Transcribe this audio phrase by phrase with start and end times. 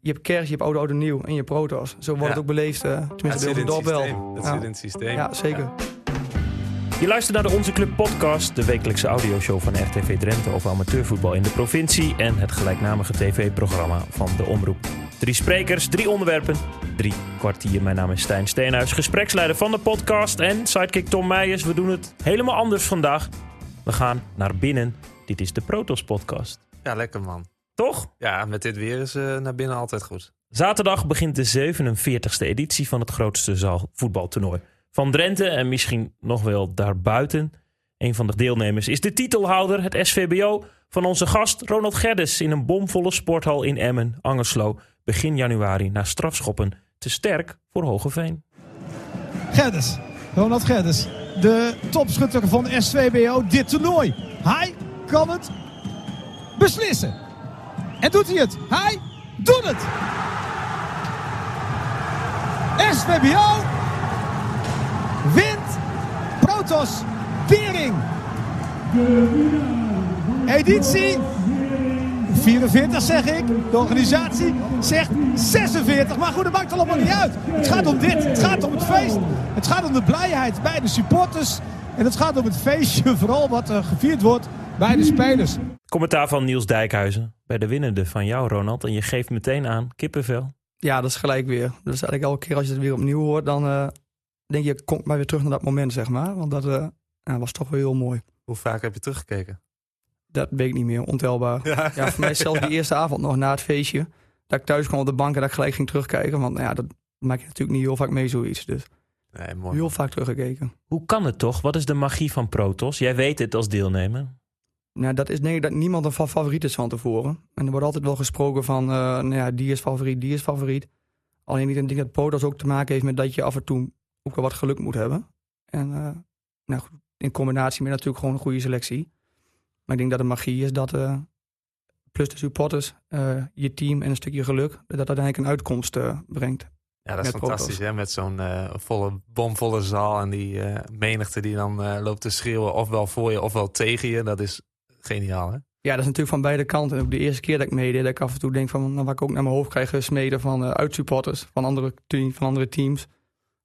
[0.00, 1.96] je hebt kerst, je hebt oude oude nieuw en je hebt protos.
[1.98, 2.28] Zo wordt Ja.
[2.30, 4.00] het ook beleefd, eh, Ja, het tenminste zit door in de het dorp wel.
[4.06, 4.34] systeem.
[4.34, 4.52] Het Ja.
[4.52, 5.14] zit in het systeem.
[5.14, 5.70] Ja, zeker.
[7.00, 11.32] Je luistert naar de Onze Club podcast, de wekelijkse audioshow van RTV Drenthe over amateurvoetbal
[11.32, 14.76] in de provincie en het gelijknamige tv-programma van de Omroep.
[15.18, 16.54] Drie sprekers, drie onderwerpen,
[16.96, 17.82] drie kwartier.
[17.82, 21.64] Mijn naam is Stijn Steenhuis, gespreksleider van de podcast en sidekick Tom Meijers.
[21.64, 23.28] We doen het helemaal anders vandaag.
[23.84, 24.96] We gaan naar binnen.
[25.26, 26.58] Dit is de Protos podcast.
[26.82, 27.44] Ja, lekker man.
[27.80, 28.12] Toch?
[28.18, 30.32] Ja, met dit weer is eh, naar binnen altijd goed.
[30.48, 36.74] Zaterdag begint de 47e editie van het grootste zaalvoetbaltoernooi van Drenthe en misschien nog wel
[36.74, 37.52] daarbuiten.
[37.96, 42.50] Een van de deelnemers is de titelhouder, het SVBO, van onze gast Ronald Geddes in
[42.50, 48.42] een bomvolle sporthal in Emmen, Angerslo, begin januari na strafschoppen te sterk voor Hogeveen.
[49.50, 49.98] Gerdes,
[50.34, 51.04] Ronald Gerdes,
[51.40, 54.14] de topschutter van SVBO dit toernooi.
[54.42, 54.74] Hij
[55.06, 55.50] kan het
[56.58, 57.29] beslissen.
[58.00, 58.56] En doet hij het?
[58.68, 58.98] Hij
[59.36, 59.86] doet het!
[62.96, 63.64] SVBO
[65.34, 65.78] wint
[66.40, 66.90] Protos
[67.48, 67.94] Bering.
[70.46, 71.18] Editie
[72.32, 73.46] 44 zeg ik.
[73.70, 76.16] De organisatie zegt 46.
[76.16, 77.34] Maar goed, dat maakt allemaal niet uit.
[77.44, 78.24] Het gaat om dit.
[78.24, 79.16] Het gaat om het feest.
[79.54, 81.58] Het gaat om de blijheid bij de supporters.
[81.96, 85.56] En het gaat om het feestje vooral wat er gevierd wordt bij de spelers.
[85.88, 88.84] Commentaar van Niels Dijkhuizen bij de winnende van jou, Ronald.
[88.84, 90.52] En je geeft meteen aan kippenvel.
[90.78, 91.68] Ja, dat is gelijk weer.
[91.68, 93.88] Dus eigenlijk elke keer als je het weer opnieuw hoort, dan eh,
[94.46, 96.36] denk je, kom maar weer terug naar dat moment, zeg maar.
[96.36, 96.86] Want dat eh,
[97.22, 98.20] ja, was toch wel heel mooi.
[98.44, 99.60] Hoe vaak heb je teruggekeken?
[100.26, 101.60] Dat weet ik niet meer, ontelbaar.
[101.62, 104.06] Ja, Ja, voor mij is zelfs die eerste avond nog na het feestje.
[104.46, 106.40] Dat ik thuis kwam op de bank en dat ik gelijk ging terugkijken.
[106.40, 106.86] Want nou ja, dat
[107.18, 108.64] maak je natuurlijk niet heel vaak mee, zoiets.
[108.66, 108.86] Dus
[109.32, 109.76] Nee, mooi.
[109.76, 110.72] heel vaak teruggekeken.
[110.86, 111.60] Hoe kan het toch?
[111.60, 112.98] Wat is de magie van Protos?
[112.98, 114.38] Jij weet het als deelnemer.
[114.92, 117.38] Nou, dat is denk ik dat niemand een fa- favoriet is van tevoren.
[117.54, 120.42] En er wordt altijd wel gesproken van, eh, nou ja, die is favoriet, die is
[120.42, 120.88] favoriet.
[121.44, 123.92] Alleen ik denk dat Podas ook te maken heeft met dat je af en toe
[124.22, 125.26] ook wel wat geluk moet hebben.
[125.64, 126.10] En eh,
[126.64, 129.12] nou, goed, in combinatie met natuurlijk gewoon een goede selectie.
[129.84, 131.18] Maar ik denk dat de magie is dat, eh,
[132.12, 132.94] plus de supporters,
[133.54, 136.68] je team en een stukje geluk, dat dat uiteindelijk een uitkomst brengt.
[137.02, 138.40] Ja, dat is Met fantastisch hè, met zo'n
[138.72, 140.60] volle, bomvolle zaal en die
[140.92, 144.22] menigte die dan loopt te schreeuwen, ofwel voor je ofwel tegen je.
[144.22, 144.62] Dat is
[145.00, 145.58] geniaal hè?
[145.82, 146.96] Ja, dat is natuurlijk van beide kanten.
[146.96, 148.92] En ook de eerste keer dat ik meedeed, dat ik af en toe denk van,
[148.92, 152.32] nou, wat ik ook naar mijn hoofd krijg gesmeden van uh, uitsupporters van andere, team,
[152.32, 153.06] van andere teams.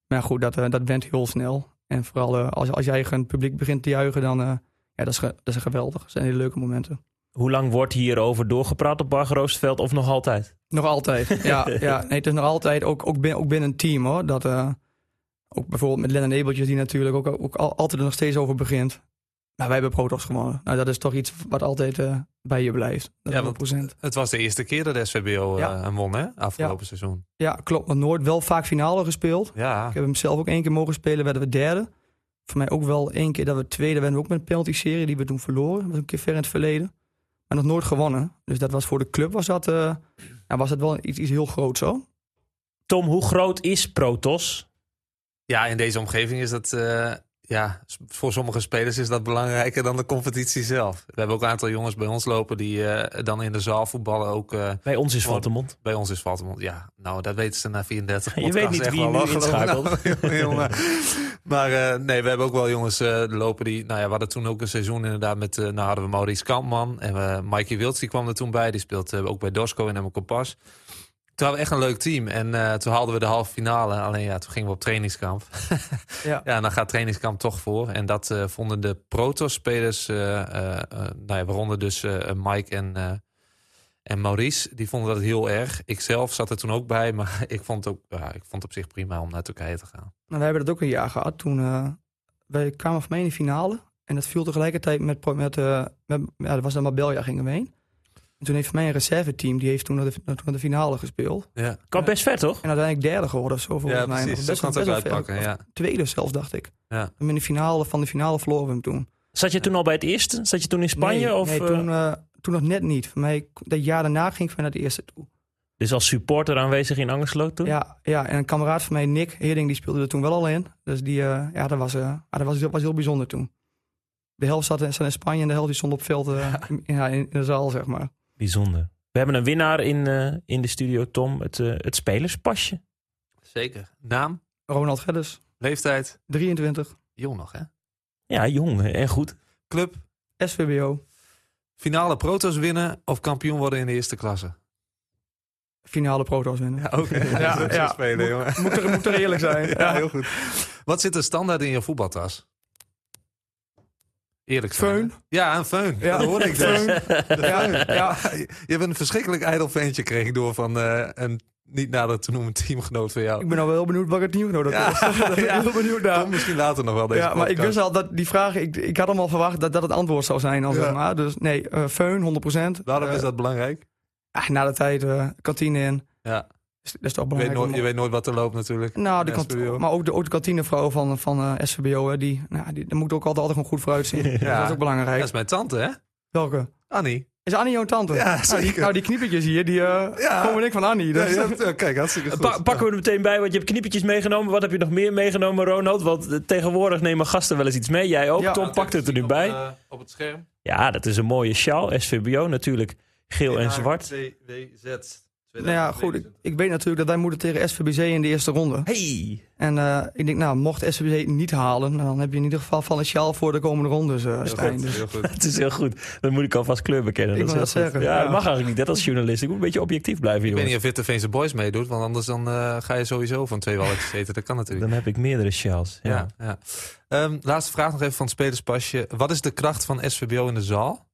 [0.07, 1.68] Maar ja, goed, dat, uh, dat went heel snel.
[1.88, 4.47] En vooral uh, als, als jij een publiek begint te juichen, dan uh,
[4.94, 6.01] ja, dat is, dat is geweldig.
[6.01, 7.06] Dat zijn hele leuke momenten.
[7.31, 10.56] Hoe lang wordt hierover doorgepraat op Bar Roosevelt of nog altijd?
[10.68, 11.69] Nog altijd, ja.
[11.79, 14.25] ja nee, het is nog altijd, ook, ook, binnen, ook binnen een team hoor.
[14.25, 14.69] Dat, uh,
[15.47, 19.01] ook bijvoorbeeld met Lennon Ebeltjes, die natuurlijk ook, ook altijd er nog steeds over begint.
[19.56, 20.62] Maar wij hebben Protos gewonnen.
[20.64, 23.12] Nou, dat is toch iets wat altijd uh, bij je blijft.
[23.22, 25.86] Dat ja, want het was de eerste keer dat de SVBO ja.
[25.86, 26.28] uh, won, hè?
[26.36, 26.86] Afgelopen ja.
[26.86, 27.26] seizoen.
[27.36, 27.88] Ja, klopt.
[27.88, 29.52] Maar nooit wel vaak finale gespeeld.
[29.56, 29.88] Ja.
[29.88, 31.90] Ik heb hem zelf ook één keer mogen spelen, werden we derde.
[32.46, 35.06] Voor mij ook wel één keer dat we tweede werden, we ook met een penalty-serie
[35.06, 35.82] die we toen verloren.
[35.82, 36.94] Dat was een keer ver in het verleden.
[37.48, 38.32] Maar nog nooit gewonnen.
[38.44, 39.96] Dus dat was voor de club was dat, uh,
[40.48, 42.06] ja, was dat wel iets, iets heel groots zo.
[42.86, 44.70] Tom, hoe groot is Protos?
[45.46, 47.14] Ja, in deze omgeving is dat uh,
[47.47, 51.03] ja, voor sommige spelers is dat belangrijker dan de competitie zelf.
[51.07, 53.85] We hebben ook een aantal jongens bij ons lopen die uh, dan in de zaal
[53.85, 54.53] voetballen ook.
[54.53, 55.78] Uh, bij ons is Valtemond.
[55.81, 56.89] Bij ons is Valtemond, ja.
[56.97, 59.03] Nou, dat weten ze na 34 Je weet niet wie je.
[59.66, 60.69] Nou,
[61.44, 63.85] maar uh, nee, we hebben ook wel jongens lopen die...
[63.85, 65.57] Nou ja, we hadden toen ook een seizoen inderdaad met...
[65.57, 68.72] nou hadden we Maurice Kampman en Mikey Wilds, die kwam er toen bij.
[68.72, 70.57] Die speelt ook bij Dosco en Emma Pas.
[71.35, 72.28] Toen hadden we echt een leuk team.
[72.28, 74.01] En uh, toen haalden we de halve finale.
[74.01, 75.44] Alleen ja, toen gingen we op trainingskamp.
[76.23, 76.41] ja.
[76.44, 77.90] ja, en dan gaat trainingskamp toch voor.
[77.90, 82.01] En dat uh, vonden de proto-spelers, uh, nou ja, waaronder dus
[82.35, 83.22] Mike en,
[84.03, 85.81] en Maurice, die vonden dat heel erg.
[85.85, 88.51] Ik zelf zat er toen ook bij, maar ik vond het, ook, ja, ik vond
[88.51, 90.13] het op zich prima om naar Turkije te gaan.
[90.28, 91.38] Nou, wij hebben dat ook een jaar gehad.
[91.38, 91.57] Toen
[92.47, 93.79] wij kwamen van mij in de finale.
[94.06, 97.74] En dat viel tegelijkertijd met, met, met ja, dat was dan Marbella gingen we heen.
[98.45, 101.50] En toen heeft mij een reserveteam, die heeft toen naar de, toen de finale gespeeld.
[101.53, 101.78] Ja.
[101.89, 102.62] Kan best vet, toch?
[102.62, 103.80] En uiteindelijk derde geworden of zo.
[103.80, 104.24] Volgens ja, mij.
[104.24, 104.45] precies.
[104.45, 105.57] Best, kan best het uitpakken, ja.
[105.74, 106.71] Tweede zelfs, dacht ik.
[106.88, 107.12] Ja.
[107.18, 109.07] En in de finale van de finale verloren we hem toen.
[109.31, 110.39] Zat je toen al bij het eerste?
[110.44, 111.25] Zat je toen in Spanje?
[111.25, 113.07] Nee, of, nee toen, uh, toen nog net niet.
[113.07, 115.27] Voor mij, dat jaar daarna ging ik naar de eerste toe.
[115.77, 117.65] Dus als supporter aanwezig in Angerslo toen?
[117.65, 120.48] Ja, ja, en een kameraad van mij, Nick Heerding, die speelde er toen wel al
[120.48, 120.65] in.
[120.83, 123.51] Dus die, uh, ja, dat, was, uh, dat, was, dat was heel bijzonder toen.
[124.36, 126.59] De helft zat in, in Spanje en de helft die stond op veld ja.
[126.69, 128.09] In, ja, in, in de zaal, zeg maar.
[128.36, 128.90] Bijzonder.
[129.12, 131.42] We hebben een winnaar in, uh, in de studio, Tom.
[131.42, 132.82] Het, uh, het spelerspasje.
[133.42, 133.92] Zeker.
[134.00, 134.42] Naam?
[134.66, 135.40] Ronald Geddes.
[135.58, 136.20] Leeftijd?
[136.28, 136.98] 23.
[137.14, 137.60] Jong nog, hè?
[138.26, 139.36] Ja, jong en goed.
[139.68, 139.96] Club?
[140.38, 141.06] SVBO.
[141.76, 144.56] Finale proto's winnen of kampioen worden in de eerste klasse?
[145.86, 146.82] finale proto's winnen.
[146.82, 147.18] Ja, oké.
[147.26, 147.88] Ja, Ja, ja, ja.
[147.88, 148.54] spelen, jongen.
[148.62, 149.68] Moet, er, moet er eerlijk zijn.
[149.78, 150.28] Ja, heel goed.
[150.86, 152.48] Wat zit er standaard in je voetbaltas?
[154.45, 155.03] Eerlijk hè?
[155.30, 155.97] Ja, een föhn.
[156.00, 156.18] Ja.
[156.18, 156.86] Dat hoorde ik dus.
[157.47, 158.15] Ja, ja.
[158.65, 162.31] Je bent een verschrikkelijk ijdel ventje, kreeg ik door van eh, een niet nader te
[162.31, 163.42] noemen teamgenoot van jou.
[163.42, 165.00] Ik ben al wel benieuwd wat het nieuw nodig Ja, is.
[165.44, 165.62] Ja.
[165.62, 166.27] heel benieuwd naar.
[166.30, 168.97] Misschien later nog wel deze Ja, maar ik wist al dat die vraag, ik, ik
[168.97, 170.63] had hem al verwacht dat dat het antwoord zou zijn.
[170.65, 170.81] Al, Ja.
[170.83, 171.15] zeg maar.
[171.15, 172.81] Dus nee, eh Föhn, 100%.
[172.83, 173.86] Waarom Eh, is dat belangrijk?
[174.31, 176.07] ah, na de tijd, eh, kantine in.
[176.21, 176.48] Ja,
[176.86, 178.96] Is- Dat is toch je weet, nooit, je weet nooit wat er loopt natuurlijk.
[178.96, 182.42] Nou, de kant- maar ook de, ook de kantinevrouw van, van eh, SVBO, hè, die,
[182.50, 184.24] nou, die, daar moet ook altijd, altijd gewoon goed voor uitzien.
[184.24, 184.58] Dus Ja.
[184.58, 185.18] Dat is ook belangrijk.
[185.18, 185.90] Dat is mijn tante, hè?
[186.30, 186.70] Welke?
[186.88, 187.34] Annie.
[187.44, 188.14] Is Annie jouw tante?
[188.14, 188.82] Ja, nou, die, zeker.
[188.82, 190.46] nou, die kniepertjes hier, die eh Ja.
[190.46, 191.14] komen ik van Annie.
[191.14, 191.36] Dus,
[191.76, 192.40] kijk, hartstikke goed.
[192.40, 194.52] Pa- pakken we er meteen bij, want je hebt kniepetjes meegenomen.
[194.52, 196.02] Wat heb je nog meer meegenomen, Ronald?
[196.02, 198.08] Want eh, tegenwoordig nemen gasten wel eens iets mee.
[198.08, 198.52] Jij ook, Ja.
[198.52, 199.76] Tom pakt het er nu Op, bij.
[199.90, 200.48] op het scherm.
[200.62, 201.92] Ja, dat is een mooie sjaal.
[202.00, 202.94] SVBO natuurlijk.
[203.28, 204.14] Geel en zwart.
[204.14, 205.24] CWZ.
[205.63, 206.16] Nou ja, goed.
[206.16, 208.81] Ik, ik weet natuurlijk dat wij moeten tegen SVBC in de eerste ronde.
[208.84, 209.40] Hey!
[209.57, 212.60] En eh, ik denk, nou, mocht SVBC niet halen, nou, dan heb je in ieder
[212.60, 214.54] geval van een sjaal voor de komende rondes, Dus
[214.96, 215.31] heel goed.
[215.34, 216.18] Het is heel goed.
[216.22, 217.38] Dan moet ik alvast kleur bekennen.
[217.38, 217.69] Ik dat goed.
[217.69, 218.22] zeggen, Ja, ja.
[218.22, 218.78] dat mag eigenlijk niet.
[218.78, 219.42] Dat als journalist.
[219.42, 222.25] Ik moet een beetje objectief blijven, Ik weet niet of Witte Boys meedoet, want anders
[222.25, 224.34] dan eh, ga je sowieso van twee walletjes eten.
[224.34, 224.86] Dat kan natuurlijk.
[224.86, 226.00] Dan heb ik meerdere sjaals.
[226.04, 226.28] Ja.
[226.38, 226.58] Ja, ja.
[227.08, 229.08] Ehm, laatste vraag nog even van het spelerspasje.
[229.18, 231.06] Wat is de kracht van SVBO in de zaal?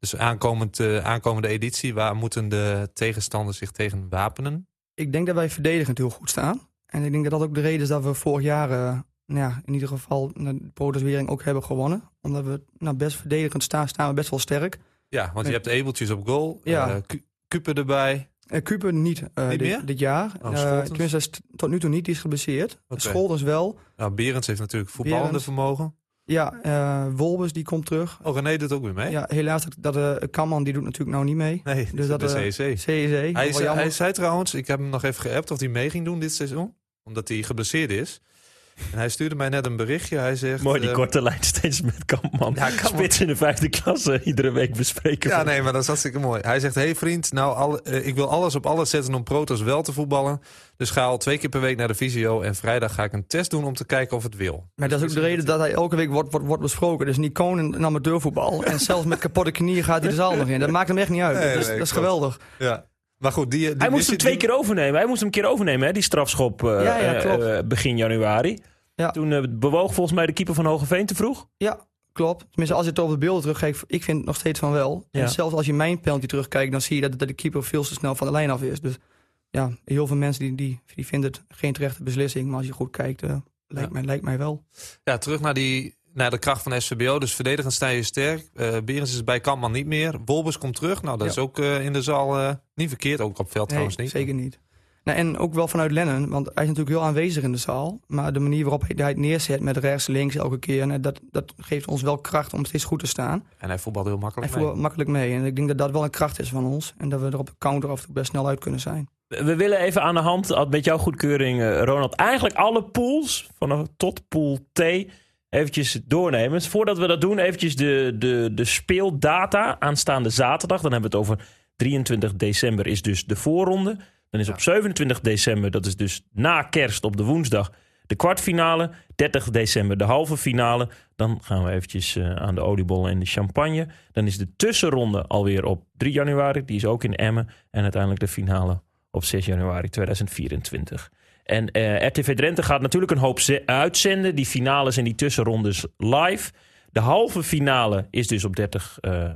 [0.00, 4.64] Dus aankomend, eh, aankomende editie, waar moeten de tegenstanders zich tegen wapenen?
[4.94, 6.68] ik denk dat wij verdedigend heel goed staan.
[6.86, 9.40] En ik denk dat dat ook de reden is dat we vorig jaar, eh, nou
[9.40, 12.02] ja, in ieder geval nou, de Protoswering ook hebben gewonnen.
[12.20, 14.78] Omdat we nou, best verdedigend staan, staan we best wel sterk.
[15.08, 16.88] Ja, want je hebt Ebeltjes op goal, Ja.
[17.06, 17.18] eh,
[17.48, 18.30] Kuper erbij.
[18.52, 19.86] Uh, Kuper niet, eh, Niet dit, meer?
[19.86, 20.32] dit jaar.
[20.42, 22.80] Oh, Eh, tenminste, st- tot nu toe niet, die is geblesseerd.
[22.88, 23.00] Oké.
[23.00, 23.78] Scholtens wel.
[23.96, 25.44] Nou, Berends heeft natuurlijk voetballende Berends.
[25.44, 25.94] vermogen.
[26.30, 28.18] Ja, eh Wolbers die komt terug.
[28.22, 29.10] Oh, René doet ook weer mee?
[29.10, 31.60] Ja, helaas dat, eh Kamman die doet natuurlijk nou niet mee.
[31.64, 32.78] Nee, Dus dat, de CEC.
[32.78, 33.34] CEC.
[33.36, 36.04] Hij, zei- hij zei trouwens, ik heb hem nog even geappt of hij mee ging
[36.04, 36.74] doen dit seizoen.
[37.02, 38.20] Omdat hij geblesseerd is.
[38.92, 40.18] En hij stuurde mij net een berichtje.
[40.18, 40.62] Hij zegt...
[40.62, 42.52] Mooi, die eh, korte lijn steeds met Kampman.
[42.54, 42.86] Ja, Kampman.
[42.86, 44.22] Spits in de vijfde klasse.
[44.22, 45.30] Iedere week bespreken.
[45.30, 46.40] Ja, nee, maar dat is hartstikke mooi.
[46.44, 49.62] Hij zegt, hey vriend, nou, alle, eh, ik wil alles op alles zetten om Protos
[49.62, 50.40] wel te voetballen.
[50.76, 52.40] Dus ga al twee keer per week naar de visio.
[52.40, 54.70] En vrijdag ga ik een test doen om te kijken of het wil.
[54.74, 57.06] Maar dat is ook de reden dat hij elke week wordt, wordt, wordt besproken.
[57.06, 58.64] Dus niet koning in amateurvoetbal.
[58.64, 60.60] En zelfs met kapotte knieën gaat hij de zaal nog in.
[60.60, 61.38] Dat maakt hem echt niet uit.
[61.38, 62.40] Nee, dat is, nee, dat is geweldig.
[62.58, 62.84] Ja.
[63.20, 64.94] Maar goed, die, die Hij moest hem twee keer overnemen.
[64.94, 67.96] Hij moest hem een keer overnemen, hè, die strafschop eh, Ja, ja, eh, eh, begin
[67.96, 68.58] januari.
[68.94, 69.10] Ja.
[69.10, 71.48] Toen eh, bewoog volgens mij de keeper van Hogeveen te vroeg.
[71.56, 72.46] Ja, klopt.
[72.50, 75.06] Tenminste, als je het over de beelden terugkijkt, ik vind het nog steeds van wel.
[75.10, 75.20] Ja.
[75.20, 77.82] En zelfs als je mijn penalty terugkijkt, dan zie je dat, dat de keeper veel
[77.82, 78.80] te snel van de lijn af is.
[78.80, 78.98] Dus
[79.50, 82.48] ja, heel veel mensen die, die, die vinden het geen terechte beslissing.
[82.48, 83.28] Maar als je goed kijkt, eh,
[83.66, 83.94] lijkt, Ja.
[83.94, 84.64] mij, lijkt mij wel.
[85.04, 87.18] Ja, terug naar, die, naar de kracht van SVBO.
[87.18, 88.48] Dus verdedigend sta je sterk.
[88.54, 90.18] Eh Berens is bij Kampman niet meer.
[90.24, 91.02] Wolbers komt terug.
[91.02, 91.32] Nou, dat Ja.
[91.32, 93.20] is ook eh, in de zaal eh, niet verkeerd.
[93.20, 94.10] Ook op veld trouwens niet.
[94.10, 94.58] zeker niet.
[95.04, 98.00] Nou, en ook wel vanuit Lennon, want hij is natuurlijk heel aanwezig in de zaal.
[98.06, 101.20] Maar de manier waarop hij hij het neerzet met rechts, links elke keer, nou, dat,
[101.30, 103.44] dat geeft ons wel kracht om steeds goed te staan.
[103.58, 104.64] En hij voetbalt heel Hij makkelijk mee.
[104.64, 105.34] voelt makkelijk mee.
[105.34, 106.94] En ik denk dat dat wel een kracht is van ons.
[106.98, 109.08] En dat we er op de counter af en toe best snel uit kunnen zijn.
[109.28, 114.28] We willen even aan de hand, met jouw goedkeuring, Ronald, eigenlijk alle pools, vanaf tot
[114.28, 114.82] pool T,
[115.50, 116.62] eventjes doornemen.
[116.62, 120.80] Voordat we dat doen, eventjes de, de, de speeldata aanstaande zaterdag.
[120.80, 121.44] Dan hebben we het over
[121.76, 123.96] 23 december is dus de voorronde.
[124.30, 127.72] Dan is op 27 december, dat is dus na kerst op de woensdag,
[128.06, 128.90] de kwartfinale.
[129.14, 130.88] 30 december de halve finale.
[131.16, 133.88] Dan gaan we eventjes eh, aan de oliebollen en de champagne.
[134.12, 136.64] Dan is de tussenronde alweer op 3 januari.
[136.64, 137.48] Die is ook in Emmen.
[137.70, 141.10] En uiteindelijk de finale op 6 januari 2024.
[141.44, 144.34] En eh, RTV Drenthe gaat natuurlijk een hoop ze- uitzenden.
[144.34, 146.52] Die finales en die tussenrondes live.
[146.92, 149.32] De halve finale is dus op 30 eh, eh,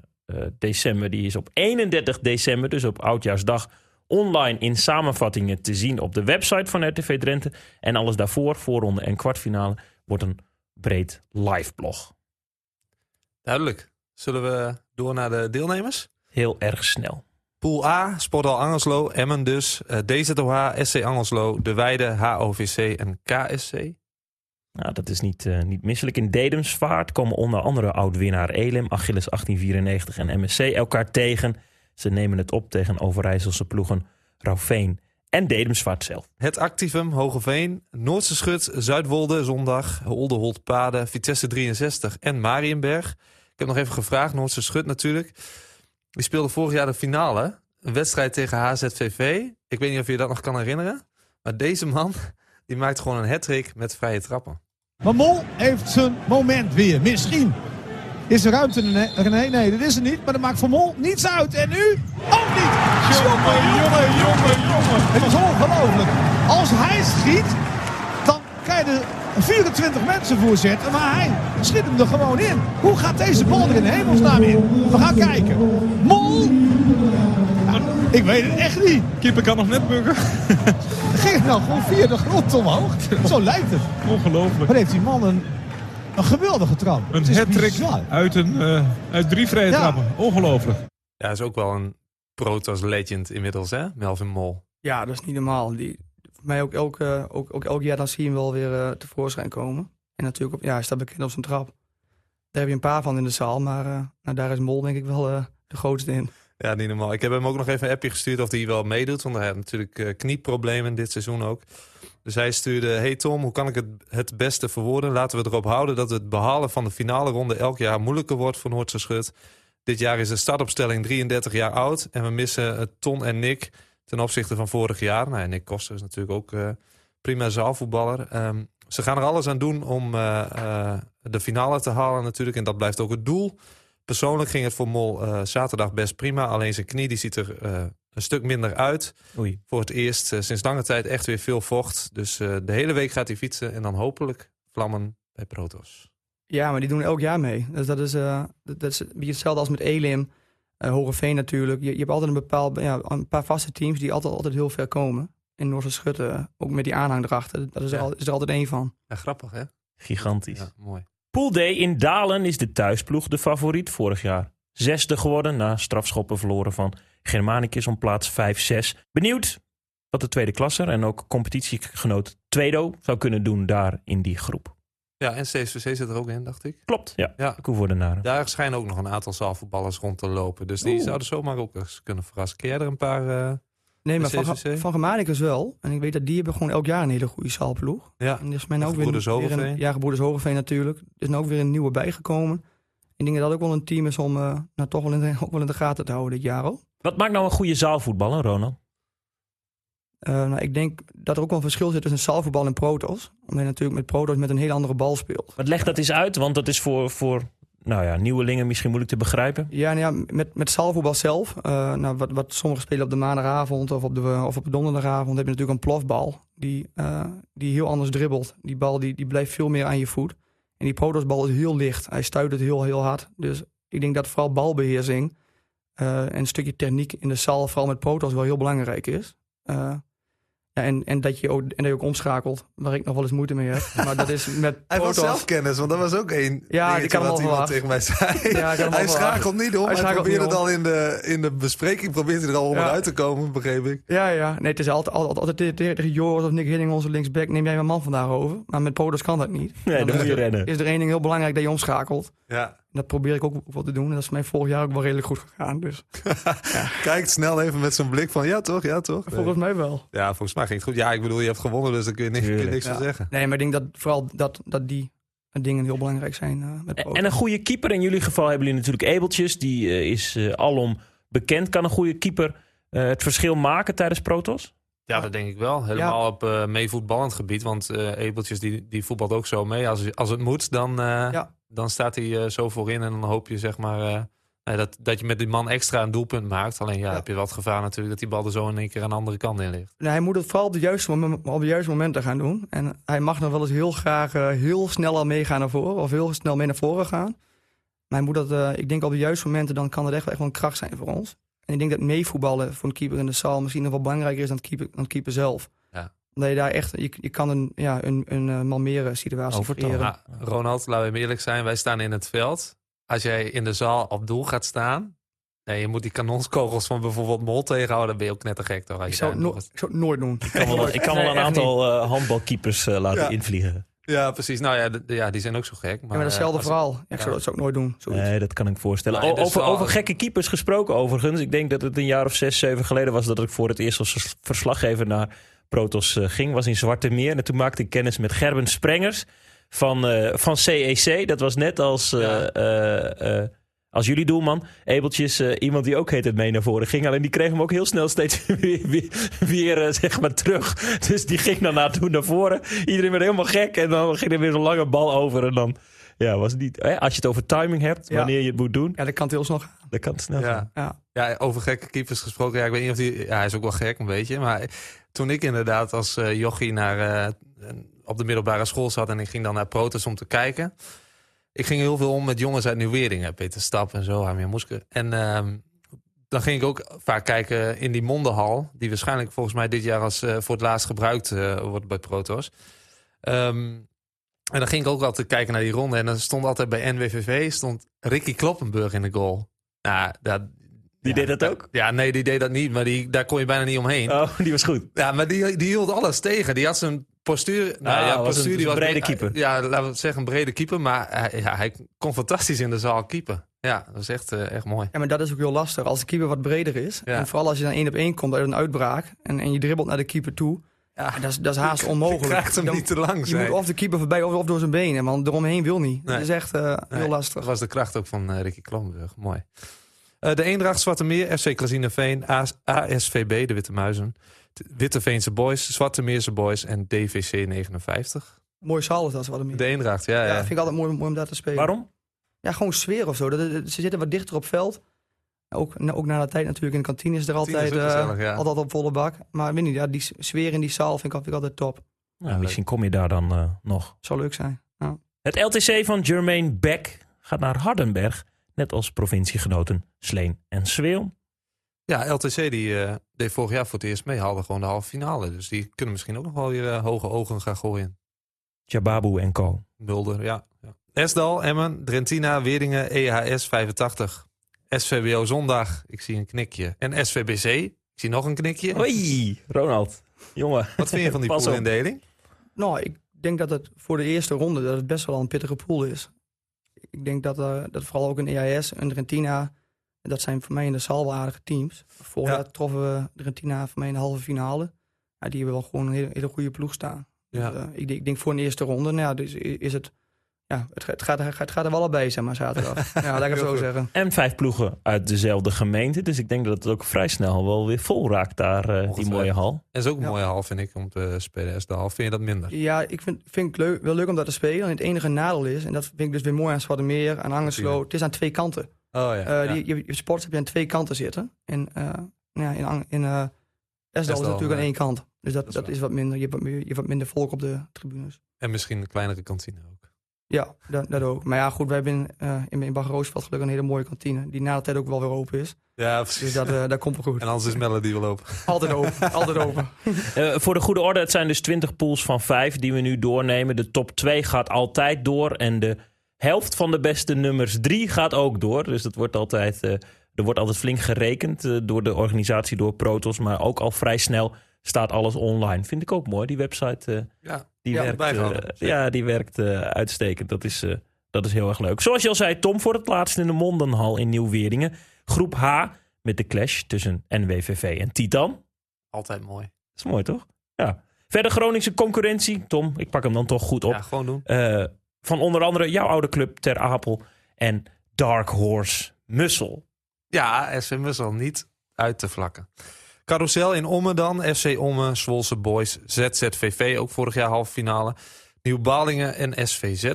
[0.59, 1.11] december.
[1.11, 3.69] Die is op 31 december, dus op Oudjaarsdag,
[4.07, 7.53] online in samenvattingen te zien op de website van RTV Drenthe.
[7.81, 10.39] En alles daarvoor, voorronde en kwartfinale, wordt een
[10.75, 12.15] breed live blog.
[13.43, 13.93] Duidelijk.
[14.15, 16.09] Zullen we door naar de deelnemers?
[16.31, 17.25] Heel erg snel.
[17.65, 23.73] Pool A, Sportal Angelslo, Emmen dus, eh, DZOH, SC Angelslo, De Weide, HOVC en KSC.
[24.73, 26.17] Nou, dat is niet, eh, niet misselijk.
[26.17, 31.57] In Dedemsvaart komen onder andere oud-winnaar Elim, Achilles 1894 en MSC elkaar tegen.
[31.95, 34.07] Ze nemen het op tegen Overijsselse ploegen
[34.39, 36.29] Rauveen en Dedemsvaart zelf.
[36.37, 43.11] Het Activum, Hogeveen, Noordse Schut, Zuidwolde, Zondag, Olderholt, Paden, Vitesse 63 en Marienberg.
[43.53, 45.33] Ik heb nog even gevraagd, Noordse Schut natuurlijk.
[46.15, 47.59] Die speelde vorig jaar de finale.
[47.81, 49.43] Een wedstrijd tegen HZVV.
[49.69, 51.03] Ik weet niet of je je dat nog kan herinneren.
[51.43, 52.13] Maar deze man,
[52.67, 54.61] die maakt gewoon een hat met vrije trappen.
[55.05, 57.01] Maar Mol heeft zijn moment weer.
[57.01, 57.53] Misschien
[58.27, 58.83] Is er ruimte?
[58.83, 60.25] Nee, nee, nee, dat is er niet.
[60.25, 61.55] Maar dat maakt Van Mol niets uit.
[61.55, 61.91] En nu
[62.31, 62.73] ook niet.
[63.23, 65.01] Jongen, jongen, jongen, jongen.
[65.13, 66.11] Het is ongelooflijk.
[66.49, 67.57] Als hij schiet,
[68.25, 70.93] dan kan je er 24 mensen voor zetten.
[70.93, 72.59] Maar hij schiet hem er gewoon in.
[72.81, 74.89] Hoe gaat deze bal er in hemelsnaam in?
[74.91, 75.57] We gaan kijken.
[76.03, 76.43] Mol.
[77.67, 79.03] Ja, ik weet het echt niet.
[79.21, 80.15] Kipper kan nog net bukken.
[81.25, 82.95] Ging het nou gewoon via de grond omhoog?
[83.27, 83.81] Zo lijkt het.
[84.09, 84.67] Ongelooflijk.
[84.67, 85.43] Maar heeft die man een,
[86.17, 87.01] een geweldige trap.
[87.11, 87.73] Een hat-trick
[88.09, 89.79] uit, een, eh, uit drie vrije Ja.
[89.81, 90.07] trappen.
[90.17, 90.79] Ongelooflijk.
[91.17, 91.95] Ja, is ook wel een
[92.35, 93.87] Protoss legend inmiddels, hè?
[93.95, 94.65] Melvin Mol.
[94.81, 95.77] Ja, dat is niet normaal.
[95.77, 95.99] Die,
[96.45, 99.49] mij ook, elke, ook, ook elk jaar dan zie je hem wel weer eh, tevoorschijn
[99.49, 99.91] komen.
[100.15, 101.67] En natuurlijk, op, ja, hij staat bekend op zijn trap.
[102.51, 104.81] Daar heb je een paar van in de zaal, maar eh, nou, daar is Mol
[104.81, 106.31] denk ik wel eh, de grootste in.
[106.57, 107.13] Ja, niet normaal.
[107.13, 109.23] Ik heb hem ook nog even een appje gestuurd of hij wel meedoet.
[109.23, 111.63] Want hij had natuurlijk knieproblemen dit seizoen ook.
[112.23, 115.13] Dus hij stuurde, hey Tom, hoe kan ik het het beste verwoorden?
[115.13, 118.59] Laten we erop houden dat het behalen van de finale ronde elk jaar moeilijker wordt
[118.59, 119.33] voor Noordse Schut.
[119.83, 122.09] Dit jaar is de startopstelling 33 jaar oud.
[122.11, 123.71] En we missen Ton en Nick
[124.05, 125.29] ten opzichte van vorig jaar.
[125.29, 126.71] Nou, ja, Nick Koster is natuurlijk ook eh,
[127.21, 128.27] prima zaalvoetballer.
[128.29, 132.57] Ehm, ze gaan er alles aan doen om eh, eh, de finale te halen natuurlijk.
[132.57, 133.59] En dat blijft ook het doel.
[134.05, 136.47] Persoonlijk ging het voor Mol eh, zaterdag best prima.
[136.47, 139.15] Alleen zijn knie die ziet er eh, een stuk minder uit.
[139.39, 139.61] Oei.
[139.67, 142.15] Voor het eerst sinds lange tijd echt weer veel vocht.
[142.15, 143.73] Dus eh, de hele week gaat hij fietsen.
[143.73, 146.11] En dan hopelijk vlammen bij Protos.
[146.47, 147.67] Ja, maar die doen elk jaar mee.
[147.71, 150.31] Dus dat is, eh, dat, dat is een beetje hetzelfde als met Elim.
[150.85, 151.83] Eh Hogeveen natuurlijk.
[151.83, 154.71] Je, je hebt altijd een bepaald, ja, een paar vaste teams die altijd, altijd heel
[154.71, 155.35] ver komen.
[155.57, 157.71] In Noorse Schutten, ook met die aanhang erachter.
[157.71, 158.05] Dat is, er, Ja.
[158.05, 158.95] al- is er altijd één van.
[159.07, 159.63] Ja, grappig hè?
[159.97, 160.59] Gigantisch.
[160.59, 161.03] Ja, mooi.
[161.31, 164.53] Pool D in Dalen is de thuisploeg de favoriet vorig jaar.
[164.73, 168.97] Zesde geworden na strafschoppen verloren van Germanicus om plaats 5-6.
[169.13, 169.61] Benieuwd
[170.11, 174.74] wat de tweede klasser en ook competitiegenoot Tweedo zou kunnen doen daar in die groep.
[175.17, 176.77] Ja, en CSVC zit er ook in, dacht ik.
[176.85, 177.35] Klopt, ja.
[177.37, 177.57] Ja.
[177.61, 178.23] Koevoordenaren.
[178.23, 180.67] Daar schijnen ook nog een aantal zaalvoetballers rond te lopen.
[180.67, 181.03] Dus die Oeh.
[181.05, 182.59] zouden zomaar ook eens kunnen verrassen.
[182.59, 183.29] Ken jij er een paar?
[183.51, 183.53] eh,
[184.03, 185.77] Nee, maar van, van Germanicus wel.
[185.81, 188.13] En ik weet dat die hebben gewoon elk jaar een hele goede zaalploeg.
[188.17, 189.73] ja, En is mij nou ook weer, Gebroeders weer Hogeveen.
[189.73, 190.99] een, Ja, Gebroeders Hogeveen natuurlijk.
[190.99, 192.65] Er is nou ook weer een nieuwe bijgekomen.
[193.17, 195.21] Ik denk dat dat ook wel een team is om eh, nou, toch wel in,
[195.21, 196.81] de, ook wel in de gaten te houden dit jaar al.
[196.99, 198.75] Wat maakt nou een goede zaalvoetballer, Ronald?
[200.25, 203.33] Eh, nou, ik denk dat er ook wel een verschil zit tussen zaalvoetbal en protos.
[203.41, 205.53] Omdat je natuurlijk met protos met een hele andere bal speelt.
[205.57, 207.43] Maar leg dat eens uit, want dat is voor, voor
[207.85, 209.67] nou ja, nieuwelingen misschien moeilijk te begrijpen.
[209.71, 213.17] Ja, nou ja met, met zaalvoetbal zelf, eh, nou, wat, wat sommigen spelen op de
[213.17, 217.25] maandagavond of op de, of op de donderdagavond, heb je natuurlijk een plofbal die, eh,
[217.55, 218.55] die heel anders dribbelt.
[218.63, 220.35] Die bal die, die blijft veel meer aan je voet.
[220.77, 222.11] En die protosbal is heel licht.
[222.11, 223.29] Hij stuit het heel, heel hard.
[223.37, 225.37] Dus ik denk dat vooral balbeheersing
[225.95, 229.37] eh, en een stukje techniek in de zaal, vooral met protos, wel heel belangrijk is.
[230.75, 233.15] Eh, ja, en, en, dat je ook, en dat je ook omschakelt, waar ik nog
[233.15, 233.83] wel eens moeite mee heb.
[234.05, 235.17] Maar dat is met Hij protos...
[235.25, 238.39] zelfkennis, want dat was ook één Ja, die dingetje kan wat iemand tegen mij zei.
[238.43, 239.87] Ja, ik kan hij schakelt niet om.
[239.87, 240.53] Hij Hij, niet het om.
[240.53, 242.13] al in de, in de bespreking.
[242.13, 242.69] Probeert hij er al Ja.
[242.69, 244.03] onderuit te komen, begreep ik.
[244.07, 244.57] Ja, ja.
[244.59, 247.75] Nee, het is altijd, altijd, altijd tegen- Joris of Nick Hilling, onze linksback, neem jij
[247.75, 248.57] mijn man vandaag over.
[248.67, 249.73] Maar met Protos kan dat niet.
[249.85, 250.65] Nee, dan moet je rennen.
[250.67, 252.33] Is er één ding heel belangrijk dat je omschakelt.
[252.47, 252.77] Ja.
[252.95, 254.05] En dat probeer ik ook wel te doen.
[254.05, 255.81] En dat is mij vorig jaar ook wel redelijk goed gegaan.
[255.81, 256.05] Dus
[257.03, 259.27] Kijkt snel even met zo'n blik van ja toch, ja toch.
[259.27, 259.35] Nee.
[259.35, 260.07] volgens mij wel.
[260.11, 260.99] Ja, volgens mij ging het goed.
[260.99, 263.03] Ja, ik bedoel, je hebt gewonnen, dus daar kun je, niks- kun je niks van
[263.03, 263.27] zeggen.
[263.31, 265.13] Nee, maar ik denk dat vooral dat, dat die
[265.53, 267.03] dingen heel belangrijk zijn eh, met.
[267.13, 267.91] En een goede keeper.
[267.93, 269.59] In jullie geval hebben jullie natuurlijk Ebeltjes.
[269.59, 270.99] Die eh, is eh, alom
[271.29, 271.69] bekend.
[271.69, 272.55] Kan een goede keeper
[272.91, 274.75] eh, het verschil maken tijdens Protos?
[275.07, 275.85] Ja, dat denk ik wel.
[275.85, 277.63] Helemaal op eh meevoetballend gebied.
[277.63, 279.89] Want eh Ebeltjes die, die voetbalt ook zo mee.
[279.89, 281.55] Als, als het moet, dan, eh, Ja.
[281.69, 283.03] dan staat hij zo voorin.
[283.03, 284.29] En dan hoop je zeg maar
[284.65, 286.81] dat, dat je met die man extra een doelpunt maakt.
[286.81, 287.15] Alleen ja, Ja.
[287.15, 289.15] heb je het gevaar natuurlijk dat die bal er zo in één keer aan de
[289.15, 289.95] andere kant in ligt.
[289.99, 292.67] Nee, hij moet het vooral op de, juiste moment, op de juiste momenten gaan doen.
[292.71, 296.03] En hij mag nog wel eens heel graag heel snel al meegaan naar voren.
[296.03, 297.37] Of heel snel mee naar voren gaan.
[298.09, 300.31] Maar hij moet dat, ik denk op de juiste momenten, dan kan dat echt, wel-
[300.31, 301.37] echt wel een kracht zijn voor ons.
[301.67, 304.43] En ik denk dat meevoetballen voor een keeper in de zaal misschien nog wel belangrijker
[304.43, 305.69] is dan het keeper, dan het keeper zelf.
[305.91, 306.13] Ja.
[306.35, 309.89] Omdat je daar echt, je, je kan een, ja, een, een eh, Malmere situatie.
[309.89, 311.65] Ja, Ronald, laten we eerlijk zijn.
[311.65, 312.77] Wij staan in het veld.
[313.07, 315.17] Als jij in de zaal op doel gaat staan...
[315.65, 318.09] Nee, je moet die kanonskogels van bijvoorbeeld Mol tegenhouden.
[318.09, 318.97] Dan ben je ook net te gek toch?
[318.97, 320.39] Als Ik je zou, het nog no- eens- ik zou het nooit doen.
[320.45, 323.29] Ik kan wel, ik kan wel Nee, een aantal eh, handbalkeepers eh, laten Ja.
[323.29, 323.87] invliegen.
[324.07, 324.61] Ja, precies.
[324.61, 326.01] Nou ja, ja, die zijn ook zo gek.
[326.01, 326.91] Maar, Ja, maar datzelfde eh, verhaal.
[326.93, 327.23] Ja, ik ja.
[327.25, 327.95] zou dat ik nooit doen.
[327.99, 328.23] zoiets.
[328.23, 329.23] Nee, dat kan ik voorstellen.
[329.39, 331.41] Over, over gekke keepers gesproken overigens.
[331.41, 333.27] Ik denk dat het een jaar of zes, zeven geleden was...
[333.27, 335.37] dat ik voor het eerst als vers- verslaggever naar
[335.69, 336.53] Protos eh, ging.
[336.53, 337.37] Was in Zwarte Meer.
[337.37, 339.25] En toen maakte ik kennis met Gerben Sprengers
[339.69, 341.29] van, eh, van CEC.
[341.29, 342.13] Dat was net als...
[342.13, 343.49] eh, Ja.
[343.95, 347.07] Als jullie doelman, Ebeltjes, eh, iemand die ook heet het mee naar voren ging.
[347.07, 350.75] Alleen die kreeg hem ook heel snel steeds weer, weer, weer, eh, zeg maar terug.
[350.99, 352.61] Dus die ging dan naartoe naar voren.
[352.85, 353.77] Iedereen werd helemaal gek.
[353.77, 355.47] En dan ging er weer een lange bal over.
[355.47, 355.77] En dan
[356.17, 356.77] Ja, was niet.
[356.83, 358.17] Hè, als je het over timing hebt, Ja.
[358.17, 359.71] wanneer je het moet doen, Ja, dat kan het heel snel gaan.
[359.91, 360.71] dan kan het snel gaan.
[360.75, 360.99] Ja.
[361.13, 361.29] Ja.
[361.29, 362.59] ja, over gekke keepers gesproken.
[362.59, 363.27] Ja, ik weet niet of die.
[363.27, 364.39] Ja, hij is ook wel gek, een beetje.
[364.39, 364.63] Maar
[365.13, 367.33] toen ik inderdaad als eh, jochie naar, eh,
[368.05, 370.75] op de middelbare school zat en ik ging dan naar Protos om te kijken.
[371.55, 374.87] Ik ging heel veel om met jongens uit Nieuw-Weringen, Peter Stap en zo, Hamia Moeske.
[374.89, 375.57] En ehm,
[376.29, 380.01] dan ging ik ook vaak kijken in die mondenhal, die waarschijnlijk volgens mij dit jaar
[380.01, 382.51] als eh, voor het laatst gebruikt eh, wordt bij Protos.
[383.21, 383.75] Ehm,
[384.53, 385.97] en dan ging ik ook altijd kijken naar die ronde.
[385.97, 389.49] En dan stond altijd bij NWVV stond Ricky Kloppenburg in de goal.
[389.83, 390.43] Nou, dat,
[391.01, 391.69] Die deed dat ook?
[391.71, 392.73] Ja, nee, die deed dat niet.
[392.73, 394.13] Maar die, daar kon je bijna niet omheen.
[394.13, 394.83] Oh, die was goed.
[394.95, 396.55] Ja, maar die, die hield alles tegen.
[396.55, 397.77] Die had zijn postuur.
[397.81, 399.31] Nou Ah, ja, was postuur een- die een was brede keeper.
[399.33, 400.81] Ja, laten we zeggen een brede keeper.
[400.81, 403.45] Maar hij, ja, hij kon fantastisch in de zaal keepen.
[403.61, 404.89] Ja, dat is echt, eh, echt mooi.
[404.93, 405.85] Ja, maar dat is ook heel lastig.
[405.85, 407.03] Als de keeper wat breder is.
[407.05, 407.19] Ja.
[407.19, 409.13] En vooral als je dan één op één komt uit een uitbraak.
[409.23, 410.61] En, en je dribbelt naar de keeper toe.
[410.95, 412.23] Ja, Dat is, dat is haast onmogelijk.
[412.25, 413.29] Je krijgt hem Dan- niet te lang.
[413.29, 415.05] Je moet of de keeper voorbij of, of door zijn benen.
[415.05, 416.05] Want eromheen wil niet.
[416.05, 416.15] Nee.
[416.15, 417.35] Dat is echt eh, Nee, heel lastig.
[417.35, 419.17] Dat was de kracht ook van eh, Ricky Kloppenburg.
[419.17, 419.45] Mooi.
[420.19, 424.15] Eh, de Eendracht Zwarte Meer, FC Klazineveen, AS ASVB, de Witte Muizen.
[424.77, 428.41] Witteveense Boys, Zwarte Meerse Boys en DVC 59.
[428.59, 429.59] Mooi zaal is dat, wat.
[429.59, 430.21] De Eendracht, ja.
[430.25, 430.39] Ja, ja.
[430.39, 431.57] vind ik altijd mooi, mooi om daar te spelen.
[431.59, 431.91] Waarom?
[432.41, 433.31] Ja, gewoon sfeer of zo.
[433.31, 434.83] Dat, dat- ze zitten wat dichter op veld.
[435.49, 437.83] Ook, na- ook na de tijd natuurlijk in de kantine is er Kantine is altijd,
[437.85, 438.35] eh, gezellig, ja.
[438.35, 439.15] altijd op volle bak.
[439.31, 441.83] Maar weet niet, ja, die sfeer in die zaal vind ik, vind ik altijd top.
[442.19, 443.97] Nou, misschien kom je daar dan eh, nog.
[444.01, 444.63] Zou leuk zijn.
[444.79, 444.99] Ja.
[445.23, 448.25] Het LTC van Jermaine Beck gaat naar Hardenberg.
[448.55, 451.15] Net als provinciegenoten Sleen en Zweel.
[451.87, 454.19] Ja, LTC die eh, deed vorig jaar voor het eerst mee.
[454.19, 455.31] Haalde gewoon de halve finale.
[455.31, 457.99] Dus die kunnen misschien ook nog wel weer eh, hoge ogen gaan gooien.
[458.65, 459.65] Jababu en co.
[459.77, 460.47] Mulder, ja.
[460.63, 460.77] ja.
[460.93, 464.27] Esdal, Emmen, Drentina, Weerdingen, EHS 85.
[464.69, 466.75] SVBO Zondag, ik zie een knikje.
[466.79, 468.75] En SVBC, ik zie nog een knikje.
[468.75, 470.03] Hoi, Ronald.
[470.35, 470.69] Jongen.
[470.77, 472.03] Wat vind je van die poolindeling?
[472.55, 475.57] Nou, ik denk dat het voor de eerste ronde dat het best wel een pittige
[475.57, 476.11] pool is.
[476.91, 478.95] Ik denk dat, eh, dat vooral ook een EAS, een
[480.09, 481.85] Dat zijn voor mij in de zaal wel aardige teams.
[481.87, 482.35] Vorig Ja.
[482.35, 484.73] jaar troffen we de Rentina voor mij in de halve finale.
[485.19, 487.07] Ja, die hebben wel gewoon een hele, hele goede ploeg staan.
[487.29, 487.51] Ja.
[487.51, 489.93] Dus, ik, denk- ik denk voor een eerste ronde, nou ja, dus is het,
[490.47, 492.93] ja, het, het, gaat, het gaat er wel bij, zeg maar, zaterdag.
[493.05, 493.59] ja, laat ik het zo goed.
[493.59, 493.89] zeggen.
[493.93, 496.03] En vijf ploegen uit dezelfde gemeente.
[496.03, 499.09] Dus ik denk dat het ook vrij snel wel weer vol raakt daar, eh, die
[499.09, 499.65] mooie hal.
[499.73, 500.09] En is ook een Ja.
[500.09, 501.55] mooie hal, vind ik, om te spelen.
[501.55, 502.55] Esdal, vind je dat minder?
[502.55, 504.65] Ja, ik vind, vind het leuk, wel leuk om dat te spelen.
[504.65, 507.33] En het enige nadeel is, en dat vind ik dus weer mooi aan Zwartemeer, aan
[507.33, 508.69] Angerslo, het is aan twee kanten.
[508.97, 509.25] Oh ja.
[509.25, 509.53] Eh, ja.
[509.53, 511.33] die, je, je sports heb je aan twee kanten zitten.
[511.45, 511.91] En eh,
[512.33, 513.25] ja, in, in eh
[513.91, 515.05] Esdal is het natuurlijk aan één kant.
[515.21, 516.15] Dus dat, Dat dat, is wat minder.
[516.15, 518.21] Je hebt wat, meer, je hebt wat minder volk op de tribunes.
[518.39, 519.91] En misschien een kleinere kantine ook.
[520.27, 521.25] Ja, dat, dat ook.
[521.25, 524.31] Maar ja, goed, wij hebben eh, in, in Bag Roosveld gelukkig een hele mooie kantine.
[524.31, 525.55] Die na de tijd ook wel weer open is.
[525.75, 526.35] Ja, Dus precies.
[526.35, 527.23] dat, eh, dat komt wel goed.
[527.23, 528.25] En anders is Melody wel open.
[528.47, 529.13] Altijd open.
[529.13, 529.69] altijd open.
[530.15, 532.99] Eh, voor de goede orde, het zijn dus 20 pools van 5 die we nu
[532.99, 533.57] doornemen.
[533.57, 535.31] De top 2 gaat altijd door.
[535.31, 535.77] En de
[536.17, 538.65] helft van de beste nummers 3 gaat ook door.
[538.65, 539.73] Dus dat wordt altijd, eh,
[540.15, 543.19] er wordt altijd flink gerekend eh, door de organisatie, door Protos.
[543.19, 545.65] Maar ook al vrij snel staat alles online.
[545.65, 546.27] Vind ik ook mooi.
[546.27, 550.29] Die website eh, Ja, die Ja, werkt, ja, die werkt uitstekend.
[550.29, 550.65] Dat is,
[551.11, 551.81] dat is heel erg leuk.
[551.81, 554.73] Zoals je al zei, Tom, voor het laatst in de Mondenhal in Nieuw-Weringen.
[555.05, 555.65] Groep H
[556.03, 558.45] met de clash tussen NWVV en Titan.
[558.91, 559.43] altijd mooi.
[559.75, 560.27] Dat is mooi, toch?
[560.55, 560.83] Ja.
[561.09, 562.45] Verder Groningse concurrentie.
[562.47, 563.73] Tom, ik pak hem dan toch goed op.
[563.73, 564.23] Ja, gewoon doen.
[565.07, 567.03] Van onder andere jouw oude club Ter Apel
[567.37, 567.63] en
[567.95, 569.67] Dark Horse Mussel.
[570.09, 572.49] Ja, SV Mussel niet uit te vlakken.
[573.05, 574.23] Carousel in Ommen dan.
[574.23, 577.95] FC Ommen, Zwolse Boys, ZZVV, ook vorig jaar halve finale.
[578.43, 579.93] Nieuw Balingen en SVZ.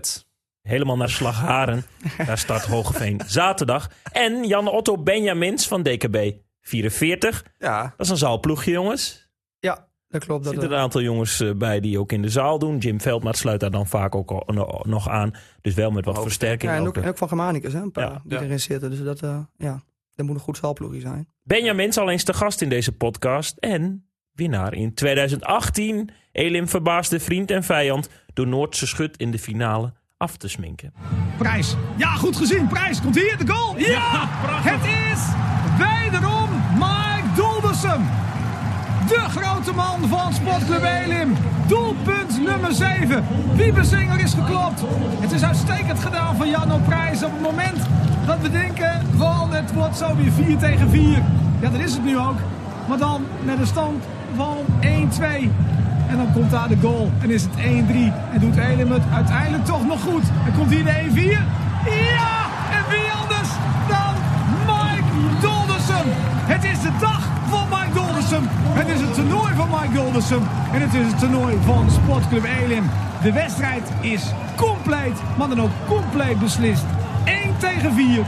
[0.61, 1.85] Helemaal naar Slagharen.
[2.25, 3.89] Daar start Hogeveen zaterdag.
[4.11, 7.45] En Jan-Otto Benjamins van DKB 44.
[7.57, 9.29] Ja, Dat is een zaalploegje, jongens.
[9.59, 10.45] Ja, dat klopt.
[10.45, 12.77] Er zitten een aantal jongens eh, bij die ook in de zaal doen.
[12.77, 15.33] Jim Veldmaat sluit daar dan vaak ook al- no- nog aan.
[15.61, 16.71] Dus wel met wat Hoog- versterking.
[16.71, 17.03] ja, en ook, ook, eh.
[17.03, 18.43] en ook van Germanicus, hè, een paar Ja, die ja.
[18.43, 18.89] erin zitten.
[18.89, 19.81] Dus dat, eh, ja,
[20.15, 21.27] dat moet een goed zaalploegje zijn.
[21.43, 23.57] Benjamin zal eens te gast in deze podcast.
[23.57, 26.09] En winnaar in 2018.
[26.31, 30.93] Elim verbaasde vriend en vijand door Noordse Schut in de finale af te sminken.
[31.37, 31.75] Prijs.
[31.97, 32.67] Ja, goed gezien.
[32.67, 33.01] Prijs.
[33.01, 33.77] Komt hier de goal.
[33.77, 34.25] Ja,
[34.61, 35.21] het is
[35.77, 38.05] wederom Mike Doldersen.
[39.09, 41.35] De grote man van Sportclub Elim.
[41.67, 43.23] Doelpunt nummer 7.
[43.55, 44.83] Wiebersinger is geklopt.
[45.19, 47.77] Het is uitstekend gedaan van Janno Prijs op het moment
[48.25, 51.23] dat we denken van het wordt zo weer 4 tegen 4.
[51.59, 52.37] Ja, dat is het nu ook.
[52.87, 54.03] Maar dan met een stand
[54.35, 54.85] van 1-2.
[56.07, 57.59] En dan komt daar de goal en is het 1-3.
[58.33, 60.23] En doet Elim het uiteindelijk toch nog goed.
[60.45, 61.19] En komt hier de 1-4.
[61.85, 62.39] Ja!
[62.71, 63.49] En wie anders
[63.87, 64.13] dan
[64.65, 66.05] Mike Doldersen.
[66.53, 67.28] Het is de dag
[68.31, 70.41] Het is het toernooi van Mike Doldersen.
[70.73, 72.83] En het is het toernooi van Sportclub Elim.
[73.23, 76.83] De wedstrijd is compleet, maar dan ook compleet beslist.
[77.25, 78.25] 1 tegen 4.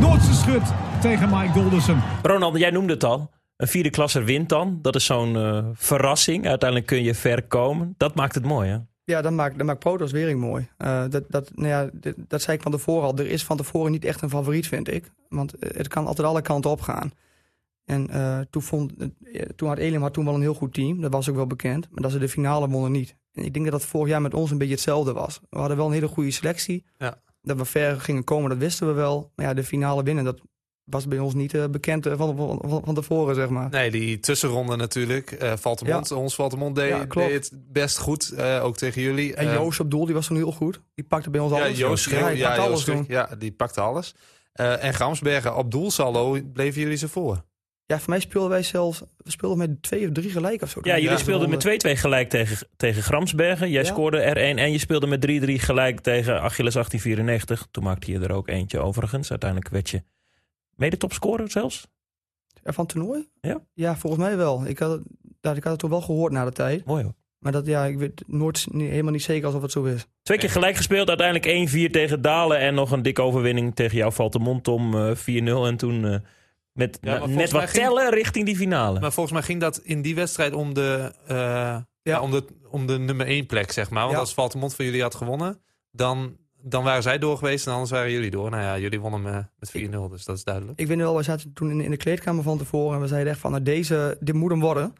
[0.00, 0.62] Noordse schut
[1.00, 2.02] tegen Mike Goldersen.
[2.22, 3.30] Ronald, jij noemde het al.
[3.56, 4.78] Een vierde klasser wint dan.
[4.82, 6.46] Dat is zo'n eh, verrassing.
[6.48, 7.94] Uiteindelijk kun je ver komen.
[7.96, 8.76] Dat maakt het mooi, hè?
[9.04, 10.68] Ja, dat maakt, dat maakt Protos Wering mooi.
[10.76, 13.18] Eh, dat, dat, nou ja, dit- dat zei ik van tevoren al.
[13.18, 15.10] Er is van tevoren niet echt een favoriet, vind ik.
[15.28, 17.12] Want eh, het kan altijd alle kanten op gaan.
[17.92, 21.00] En eh, toen, vond, eh, toen had Elim had toen wel een heel goed team.
[21.00, 21.88] Dat was ook wel bekend.
[21.90, 23.16] Maar dat ze de finale wonnen niet.
[23.32, 25.40] En ik denk dat dat vorig jaar met ons een beetje hetzelfde was.
[25.50, 26.84] We hadden wel een hele goede selectie.
[26.98, 27.20] Ja.
[27.42, 29.32] Dat we ver gingen komen, dat wisten we wel.
[29.36, 30.40] Maar ja, de finale winnen, dat
[30.84, 33.70] was bij ons niet eh, bekend van, van, van, tevoren, zeg maar.
[33.70, 35.30] Nee, die tussenronde natuurlijk.
[35.32, 38.40] eh Valtemont, ons Valtemont deed, Ja, deed het best goed.
[38.62, 39.34] ook tegen jullie.
[39.34, 40.80] En Eh, Joost op doel, die was toen heel goed.
[40.94, 41.78] Die pakte bij ons Ja, alles.
[41.78, 44.14] Joost Schreeuw, ja, pakte Joost alles ja, die pakte alles.
[44.52, 47.44] En Gramsbergen op doelsaldo bleven jullie ze voor.
[47.92, 49.02] Ja, voor mij speelden wij zelfs...
[49.16, 50.80] We speelden met twee of drie gelijk of zo.
[50.82, 53.70] Ja, jullie Ja, speelden met 2-2 gelijk tegen, tegen Gramsbergen.
[53.70, 53.88] Jij Ja.
[53.88, 54.58] scoorde er één.
[54.58, 57.66] En je speelde met 3-3 gelijk tegen Achilles 1894.
[57.70, 59.30] Toen maakte je er ook eentje overigens.
[59.30, 60.02] Uiteindelijk werd je
[60.74, 61.86] mede topscorer zelfs.
[62.64, 63.28] Ja, van toernooi?
[63.40, 63.60] Ja?
[63.74, 64.66] Ja, volgens mij wel.
[64.66, 65.00] Ik had,
[65.40, 66.84] dat, ik had het toen wel gehoord na de tijd.
[66.84, 67.14] Mooi hoor.
[67.38, 70.06] Maar dat, ja, ik weet nooit, niet, helemaal niet zeker alsof het zo is.
[70.22, 71.08] Twee keer gelijk gespeeld.
[71.08, 72.58] Uiteindelijk 1-4 tegen Dalen.
[72.58, 75.66] En nog een dikke overwinning tegen jou Valtemont om eh 4-0.
[75.66, 76.16] En toen eh,
[76.72, 79.00] met Ja, na- net wat ging- tellen richting die finale.
[79.00, 82.20] Maar volgens mij ging dat in die wedstrijd om de, eh, ja.
[82.20, 84.00] om de, om de nummer één plek, zeg maar.
[84.02, 84.18] Want Ja.
[84.20, 88.10] als Valtemont van jullie had gewonnen, dan, dan waren zij door geweest en anders waren
[88.10, 88.50] jullie door.
[88.50, 89.22] Nou ja, jullie wonnen
[89.58, 90.78] met 4-0, dus dat is duidelijk.
[90.80, 92.94] Ik weet nu wel, we zaten toen in, in de kleedkamer van tevoren.
[92.94, 94.94] En we zeiden echt van, nou, deze, dit moet hem worden.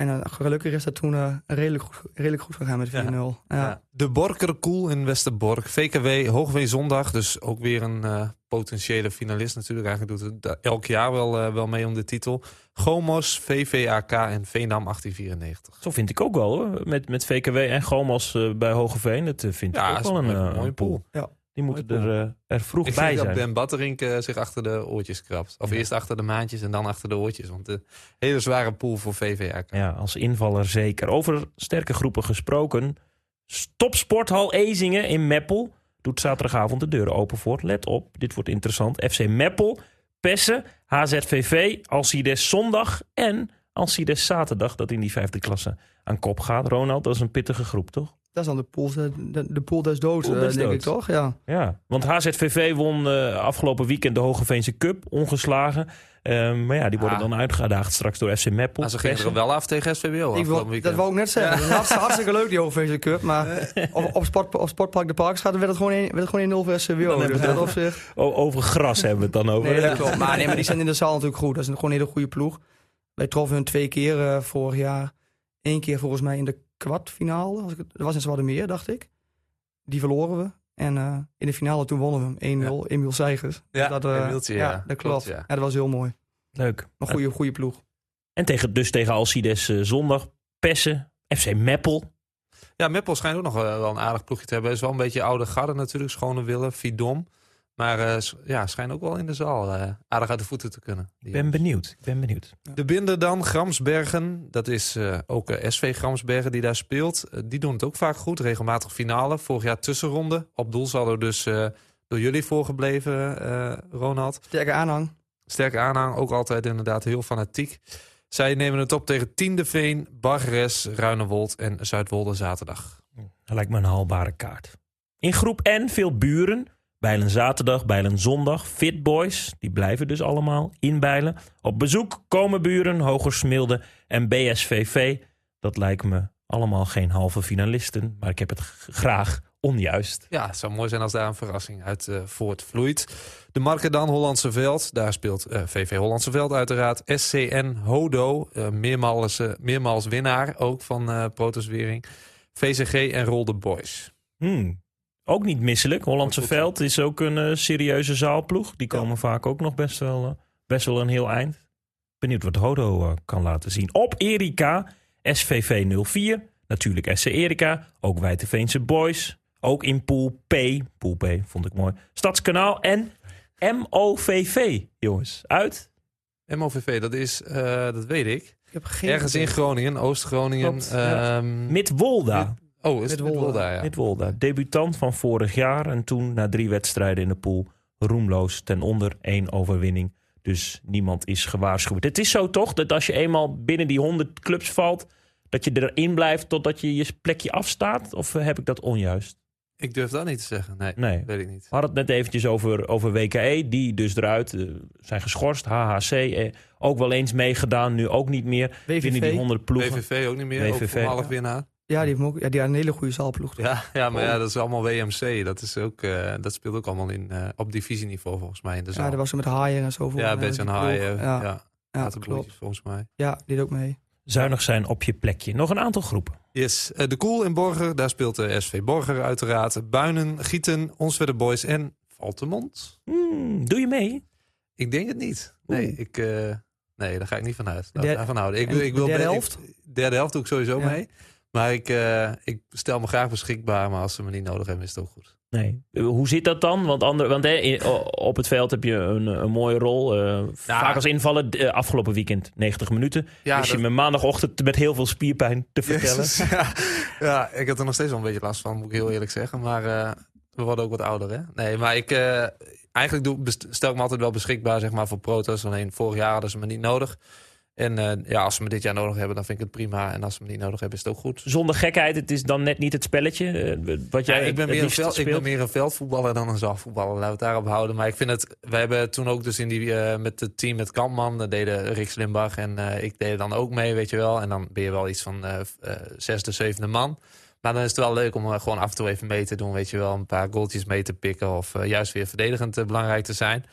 [0.00, 2.92] En eh, gelukkig is dat toen eh, redelijk, goed, redelijk goed gegaan met 4-0.
[2.92, 3.34] Ja.
[3.48, 3.82] Ja.
[3.90, 5.66] De Borkerkoel in Westerbork.
[5.68, 7.10] VKW Hoogveen Zondag.
[7.10, 9.88] Dus ook weer een eh, potentiële finalist natuurlijk.
[9.88, 12.42] Eigenlijk doet het elk jaar wel, wel mee om de titel.
[12.72, 15.76] Gomos, VVAK en Veendam 1894.
[15.80, 16.80] Zo vind ik ook wel hoor.
[16.84, 19.24] Met, met VKW en Gomas eh, bij Hogeveen.
[19.24, 21.04] Dat vind Ja, ik ook is wel een een, mooie- een pool.
[21.10, 21.28] Ja.
[21.52, 23.36] Die moeten er, eh, er vroeg Ik bij zie dat zijn.
[23.36, 25.54] Ben Batterink eh, zich achter de oortjes krabt.
[25.58, 25.76] Of Ja.
[25.76, 27.48] eerst achter de maandjes en dan achter de oortjes.
[27.48, 27.82] Want de
[28.18, 29.74] hele zware pool voor VVAK.
[29.74, 31.08] Ja, als invaller zeker.
[31.08, 32.96] Over sterke groepen gesproken.
[33.76, 37.58] Topsporthal Ezingen in Meppel doet zaterdagavond de deuren open voor.
[37.62, 39.04] Let op, dit wordt interessant.
[39.12, 39.80] FC Meppel,
[40.20, 44.74] Pessen, HZVV, Alcides zondag en Alcides zaterdag.
[44.74, 46.68] Dat in die vijfde klasse aan kop gaat.
[46.68, 48.18] Ronald, dat is een pittige groep, toch?
[48.32, 50.68] Dat is dan de pool, de, de, de pool des doods, Pool eh, des denk
[50.68, 50.86] doods.
[50.86, 51.06] ik toch?
[51.06, 51.36] Ja.
[51.46, 55.88] Ja, want HZVV won eh, afgelopen weekend de Hogeveense Cup, ongeslagen.
[56.22, 57.28] Ehm, maar ja, die worden Ah.
[57.30, 58.82] dan uitgedaagd straks door FC Meppel.
[58.82, 60.10] Maar ze gingen er wel af tegen SVBO.
[60.10, 60.82] Ik afgelopen wil, weekend.
[60.84, 61.56] dat wou ik net zeggen.
[61.56, 63.22] Dat is hartstikke, hartstikke leuk, die Hoogveense Cup.
[63.22, 66.44] Maar op, op, sport, op Sportpark de Parkstraat werd het gewoon een- werd het gewoon
[66.50, 66.72] 1-0 voor
[67.28, 67.56] Dus dat
[68.34, 69.70] over gras hebben we het dan over.
[69.70, 70.16] Nee, dat klopt.
[70.18, 71.54] Maar, nee, maar die zijn in de zaal natuurlijk goed.
[71.54, 72.58] Dat is een, gewoon een hele goede ploeg.
[73.14, 75.12] Wij troffen hun twee keer eh, vorig jaar.
[75.62, 77.60] Eén keer volgens mij in de kwartfinale.
[77.62, 79.08] Als ik, het- dat was in Zwartemeer, dacht ik.
[79.84, 80.50] Die verloren we.
[80.74, 82.86] En eh, in de finale toen wonnen we hem 1-0.
[82.86, 83.62] Emiel Seigers.
[83.70, 84.84] Ja, dat, eh, Emieltje, ja.
[84.86, 85.24] dat klopt.
[85.24, 85.36] Ja.
[85.36, 85.44] ja.
[85.46, 86.14] dat was heel mooi.
[86.52, 86.88] Leuk.
[86.98, 87.82] Een goede, goede ploeg.
[88.32, 90.28] En tegen, dus tegen Alcides eh, zondag.
[90.58, 92.12] Pessen, FC Meppel.
[92.76, 94.72] Ja, Meppel schijnt ook nog wel een aardig ploegje te hebben.
[94.72, 96.12] Is wel een beetje oude garde natuurlijk.
[96.12, 97.26] Schone Willen, Fidom.
[97.80, 100.70] Maar eh, s- ja, schijnt ook wel in de zaal eh, aardig uit de voeten
[100.70, 101.08] te kunnen.
[101.18, 101.86] Ik ben benieuwd.
[101.98, 102.54] Ik ben benieuwd.
[102.74, 104.46] De binder dan, Gramsbergen.
[104.50, 107.24] Dat is eh, ook SV Gramsbergen die daar speelt.
[107.44, 108.40] Die doen het ook vaak goed.
[108.40, 109.38] Regelmatig finale.
[109.38, 110.46] Vorig jaar tussenronde.
[110.54, 111.66] Op doel zal er dus eh,
[112.08, 114.38] door jullie voorgebleven, eh Ronald.
[114.42, 115.12] Sterke aanhang.
[115.46, 116.16] Sterke aanhang.
[116.16, 117.78] Ook altijd inderdaad heel fanatiek.
[118.28, 123.00] Zij nemen het op tegen Tiende Veen, Bargeres, Ruinewold en Zuidwolde zaterdag.
[123.44, 124.76] Dat lijkt me een haalbare kaart.
[125.18, 126.66] In groep N veel buren.
[127.00, 128.68] Bijlen zaterdag, Bijlen zondag.
[128.68, 131.36] Fit Boys, die blijven dus allemaal in Bijlen.
[131.60, 135.18] Op bezoek komen buren, Hogersmilde en BSVV.
[135.60, 138.16] Dat lijkt me allemaal geen halve finalisten.
[138.20, 138.60] Maar ik heb het
[138.90, 140.26] graag onjuist.
[140.28, 143.06] Ja, het zou mooi zijn als daar een verrassing uit eh, voortvloeit.
[143.52, 144.94] De marken dan Hollandse Veld.
[144.94, 147.02] Daar speelt eh, VV Hollandse Veld uiteraard.
[147.04, 152.04] SCN Hodo, eh, meermaals, eh, meermaals winnaar ook van eh Protoswering.
[152.52, 154.12] VCG en Rolde Boys.
[154.36, 154.82] Hmm.
[155.30, 156.04] Ook niet misselijk.
[156.04, 158.76] Hollandse Veld is ook een eh, serieuze zaalploeg.
[158.76, 160.30] Die komen vaak ook nog best wel, eh,
[160.66, 161.60] best wel een heel eind.
[162.18, 163.94] Benieuwd wat Hodo eh, kan laten zien.
[163.94, 166.42] Op Erika, SVV 04.
[166.66, 167.92] Natuurlijk SC Erika.
[168.00, 169.38] Ook Wijteveense Boys.
[169.60, 170.54] Ook in Pool P.
[170.98, 171.94] Pool P vond ik mooi.
[172.12, 173.12] Stadskanaal en
[173.58, 175.42] MOVV, jongens.
[175.46, 175.90] Uit?
[176.46, 178.42] MOVV, dat is, eh, dat weet ik.
[178.64, 179.46] Ik heb geen Ergens in.
[179.46, 180.80] Groningen, Oost-Groningen.
[180.92, 182.56] Ehm, Midwolda.
[182.82, 183.22] Oh, is het.
[183.82, 184.34] Midwolda, ja.
[184.38, 185.86] Debutant van vorig jaar.
[185.86, 187.66] En toen na drie wedstrijden in de pool
[187.98, 190.12] roemloos ten onder één overwinning.
[190.42, 192.04] Dus niemand is gewaarschuwd.
[192.04, 195.06] Het is zo toch dat als je eenmaal binnen die 100 clubs valt,
[195.48, 198.14] dat je erin blijft totdat je je plekje afstaat?
[198.14, 199.38] Of eh, heb ik dat onjuist?
[199.76, 200.74] Ik durf dat niet te zeggen.
[200.78, 201.22] Nee, Nee.
[201.26, 201.62] weet ik niet.
[201.62, 204.62] We hadden het net eventjes over, over WKE, die dus eruit eh,
[205.00, 205.64] zijn geschorst.
[205.64, 208.82] HHC, eh, ook wel eens meegedaan, nu ook niet meer.
[208.86, 210.02] Binnen die WVV, 100 ploegen.
[210.02, 210.72] VVV ook niet meer.
[210.72, 211.28] WVV, ook half ja.
[211.28, 211.68] winnaar.
[211.90, 213.56] Ja, die heeft ook, ja, die had een hele goede zaalploeg.
[213.56, 215.44] Ja, ja, maar ja, dat is allemaal WMC.
[215.44, 218.84] Dat, is ook, eh, dat speelt ook allemaal in, eh, op divisieniveau volgens mij in
[218.84, 219.04] de zaal.
[219.04, 220.04] Ja, dat was zo met Haaien en zo.
[220.04, 220.66] ja, volgens mij, Bets en.
[220.66, 221.16] Haaien.
[221.16, 222.58] Ja, Ja, ja, ja, waterbloedjes klopt.
[222.58, 223.06] volgens mij.
[223.14, 223.98] Ja, die ook mee.
[224.24, 225.54] Zuinig zijn op je plekje.
[225.54, 226.34] Nog een aantal groepen.
[226.52, 229.90] Yes, eh, de Koel in Borger, daar speelt de SV Borger uiteraard.
[229.90, 233.00] Buinen, Gieten, Onswedde Boys en Valtemont.
[233.04, 234.24] Hmm, doe je mee?
[234.74, 235.54] Ik denk het niet.
[235.66, 235.98] Nee, Oeh.
[235.98, 236.26] ik, eh,
[236.96, 237.90] nee daar ga ik niet van uit.
[237.92, 238.60] Laat daarvan houden.
[238.60, 239.58] Ik, ik wil de derde ik- helft?
[239.92, 240.86] derde helft doe ik sowieso Ja.
[240.86, 241.08] mee.
[241.50, 244.84] Maar ik, eh, ik stel me graag beschikbaar, maar als ze me niet nodig hebben,
[244.84, 245.38] is het ook goed.
[245.50, 245.82] Nee.
[245.92, 246.84] Hoe zit dat dan?
[246.84, 250.16] Want, ander, want hè, in- op het veld heb je een, een mooie rol.
[250.22, 251.50] eh, vaak als invallen.
[251.50, 253.28] eh, afgelopen weekend 90 minuten.
[253.42, 256.16] Ja, dus je me maandagochtend met heel veel spierpijn te vertellen.
[256.16, 256.72] Jezus, ja.
[257.20, 259.30] ja, ik heb er nog steeds wel een beetje last van, moet ik heel eerlijk
[259.30, 259.60] zeggen.
[259.60, 259.82] Maar
[260.54, 261.38] we worden ook wat ouder, hè?
[261.54, 262.10] Nee, maar ik...
[262.92, 263.38] eigenlijk doe,
[263.70, 265.64] stel ik me altijd wel beschikbaar zeg maar, voor proto's.
[265.64, 267.18] Alleen vorig jaar hadden ze me niet nodig.
[267.74, 270.12] En eh, ja, als ze me dit jaar nodig hebben, dan vind ik het prima.
[270.12, 271.42] En als ze me niet nodig hebben, is het ook goed.
[271.44, 273.46] Zonder gekheid, het is dan net niet het spelletje.
[273.92, 276.48] eh, wat jij Ja, ik, ben meer een veld, ik ben meer een veldvoetballer dan
[276.48, 277.12] een zaalvoetballer.
[277.12, 277.96] Laten we het daarop houden.
[277.96, 278.56] Maar ik vind het...
[278.60, 281.38] We hebben toen ook dus in die, eh, met het team met Kampman...
[281.38, 284.40] daar deden Rick Slimbach en ik deed dan ook mee, weet je wel.
[284.40, 285.44] En dan ben je wel iets van
[286.16, 287.18] zesde, zevende man.
[287.60, 289.72] Maar dan is het wel leuk om gewoon af en toe even mee te doen,
[289.72, 290.14] weet je wel.
[290.14, 293.64] Een paar goaltjes mee te pikken of juist weer verdedigend belangrijk te zijn.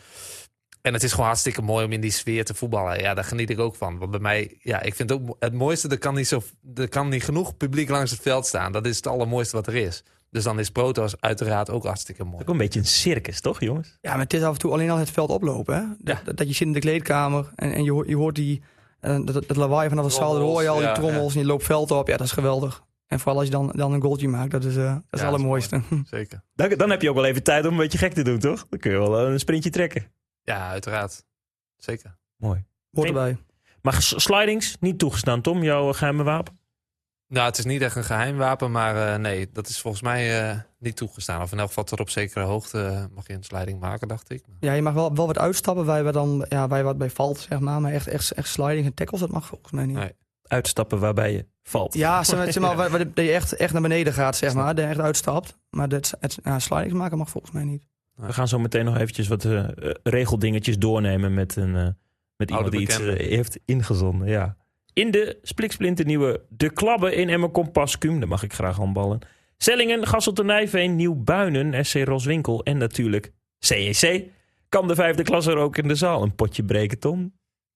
[0.87, 2.99] En het is gewoon hartstikke mooi om in die sfeer te voetballen.
[2.99, 3.97] Ja, daar geniet ik ook van.
[3.97, 6.41] Want bij mij, ja, ik vind het ook het mooiste, er kan niet, zo,
[6.75, 8.71] er kan niet genoeg publiek langs het veld staan.
[8.71, 10.03] Dat is het allermooiste wat er is.
[10.29, 12.41] Dus dan is Protos uiteraard ook hartstikke mooi.
[12.41, 13.97] Ook een beetje een circus, toch jongens?
[14.01, 15.75] Ja, maar het is af en toe alleen al het veld oplopen.
[15.75, 15.83] Hè?
[15.99, 18.61] Dat, dat, dat je zit in de kleedkamer en, en je, hoort, je hoort die,
[18.99, 20.33] eh, dat, dat lawaai vanaf de zaal.
[20.33, 22.07] Dan hoor je al die ja, trommels en je loopt veld op.
[22.07, 22.83] Ja, dat is geweldig.
[23.07, 25.29] En vooral als je dan, dan een goaltje maakt, dat is, eh, dat is het
[25.29, 25.81] allermooiste.
[26.09, 26.41] Zeker.
[26.55, 28.65] Dan, dan heb je ook wel even tijd om een beetje gek te doen, toch?
[28.69, 30.15] Dan kun je wel eh, een sprintje trekken.
[30.47, 31.25] Ja, uiteraard.
[31.77, 32.17] Zeker.
[32.35, 32.65] Mooi.
[32.91, 33.37] Hoort erbij.
[33.81, 36.59] Maar slidings, niet toegestaan, Tom, jouw eh, geheime wapen?
[37.27, 40.49] Nou, het is niet echt een geheim wapen, maar eh, nee, dat is volgens mij
[40.49, 41.41] eh, niet toegestaan.
[41.41, 44.43] Of in elk geval tot op zekere hoogte mag je een sliding maken, dacht ik.
[44.59, 47.09] Ja, je mag wel, wel wat uitstappen waar, je dan, ja, waar je wat bij
[47.09, 47.81] valt, zeg maar.
[47.81, 49.97] Maar echt, echt, echt sliding en tackles, dat mag volgens mij niet.
[49.97, 50.15] Nee.
[50.43, 51.93] Uitstappen waarbij je valt.
[51.93, 54.75] Ja, zeg maar, zeg maar, waar, waar je echt, echt naar beneden gaat, zeg maar.
[54.75, 55.57] Dat je echt uitstapt.
[55.69, 57.87] Maar dat, het, ja, slidings maken mag volgens mij niet.
[58.17, 59.69] We gaan zo meteen nog eventjes wat eh, eh,
[60.03, 61.87] regeldingetjes doornemen met, een, eh,
[62.35, 64.27] met iemand die iets heeft ingezonden.
[64.27, 64.57] Ja.
[64.93, 68.19] In de spliksplinter nieuwe De Klabben in Emmer Compascum.
[68.19, 69.19] Daar mag ik graag handballen.
[69.57, 74.25] Sellingen, Gasselte Nijveen, Nieuw Buinen, SC Roswinkel en natuurlijk CEC.
[74.69, 77.33] Kan de vijfde klas er ook in de zaal een potje breken, Tom?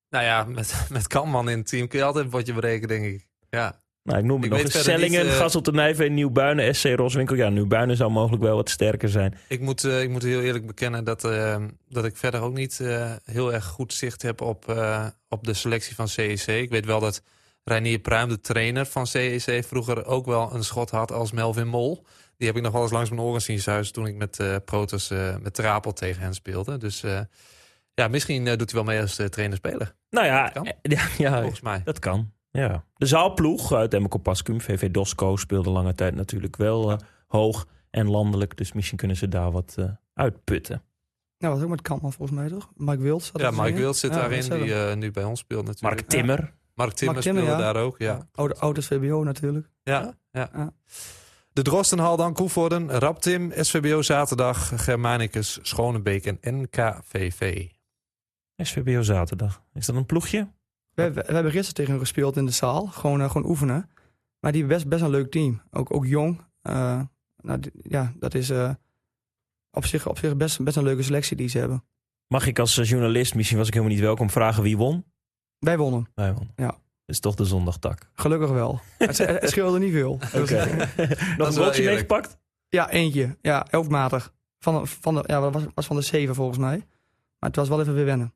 [0.09, 3.05] Nou ja, met, met Kanman in het team kun je altijd een potje breken, denk
[3.05, 3.27] ik.
[3.49, 4.73] Ja, Nou, ik noem het Ik nog eens.
[4.73, 7.35] niet, Sellingen, eh, Gasselte Nijveen, Nieuw Buinen, SC Roswinkel.
[7.35, 9.37] Ja, Nieuw Buinen zou mogelijk wel wat sterker zijn.
[9.47, 12.81] ik moet, eh, ik moet heel eerlijk bekennen dat, eh, dat ik verder ook niet
[13.23, 14.75] heel erg goed zicht heb op,
[15.29, 16.47] op de selectie van CEC.
[16.47, 17.21] Ik weet wel dat
[17.63, 22.05] Reinier Pruim, de trainer van CEC, vroeger ook wel een schot had als Melvin Mol.
[22.37, 25.09] Die heb ik nog wel eens langs mijn oren zien zuizen toen ik met Protos
[25.41, 26.77] met Trapel tegen hen speelde.
[26.77, 27.03] Dus
[27.93, 30.63] ja, misschien doet hij wel mee als trainer-speler, Nou ja, Kan.
[30.81, 31.81] ja, ja volgens mij.
[31.83, 32.85] Dat kan, ja.
[32.97, 38.57] De zaalploeg uit Compascum, VV Dosco, speelde lange tijd natuurlijk wel eh, hoog en landelijk.
[38.57, 40.83] Dus misschien kunnen ze daar wat eh, uitputten.
[41.37, 42.71] Nou, wat ook met Kampman volgens mij, toch?
[42.75, 43.23] Mike Wild.
[43.23, 43.73] zat Ja, Mike.
[43.73, 45.95] Wild zit Ja, daarin, die eh, nu bij ons speelt natuurlijk.
[45.95, 46.53] Mark Timmer.
[46.73, 47.71] Mark Timmer Mark Timmer, speelde ja.
[47.71, 48.27] daar ook, ja.
[48.33, 49.69] Oude, oude VBO natuurlijk.
[49.83, 50.49] Ja, ja.
[50.53, 50.73] Ja.
[51.53, 57.67] De Drostenhal dan, Koevoorden, Raptim, SVBO zaterdag, Germanicus, Schonebeek en NKVV.
[58.57, 59.63] SVBO zaterdag.
[59.73, 60.47] Is dat een ploegje?
[60.93, 62.85] We, we, we hebben gisteren tegen hem gespeeld in de zaal.
[62.85, 63.89] Gewoon, eh, gewoon oefenen.
[64.39, 65.61] Maar die hebben best, best een leuk team.
[65.71, 66.41] Ook, ook jong.
[66.61, 67.01] Eh,
[67.41, 68.73] nou, die- ja, dat is eh,
[69.71, 71.83] op zich, op zich best, best een leuke selectie die ze hebben.
[72.27, 75.05] Mag ik als journalist, misschien was ik helemaal niet welkom, vragen wie won?
[75.59, 76.09] Wij wonnen.
[76.15, 76.53] Wij wonnen.
[76.55, 76.77] Ja.
[77.05, 78.09] Is toch de zondagtak.
[78.13, 78.79] Gelukkig wel.
[78.97, 80.11] het, het scheelde niet veel.
[80.11, 80.65] Oké.
[81.37, 82.37] Nog een eh, meegepakt?
[82.69, 83.37] Ja, eentje.
[83.41, 84.33] Ja, elfmatig.
[84.59, 86.77] Van, van de, ja, dat was, was van de zeven volgens mij.
[87.39, 88.33] Maar het was wel even weer wennen.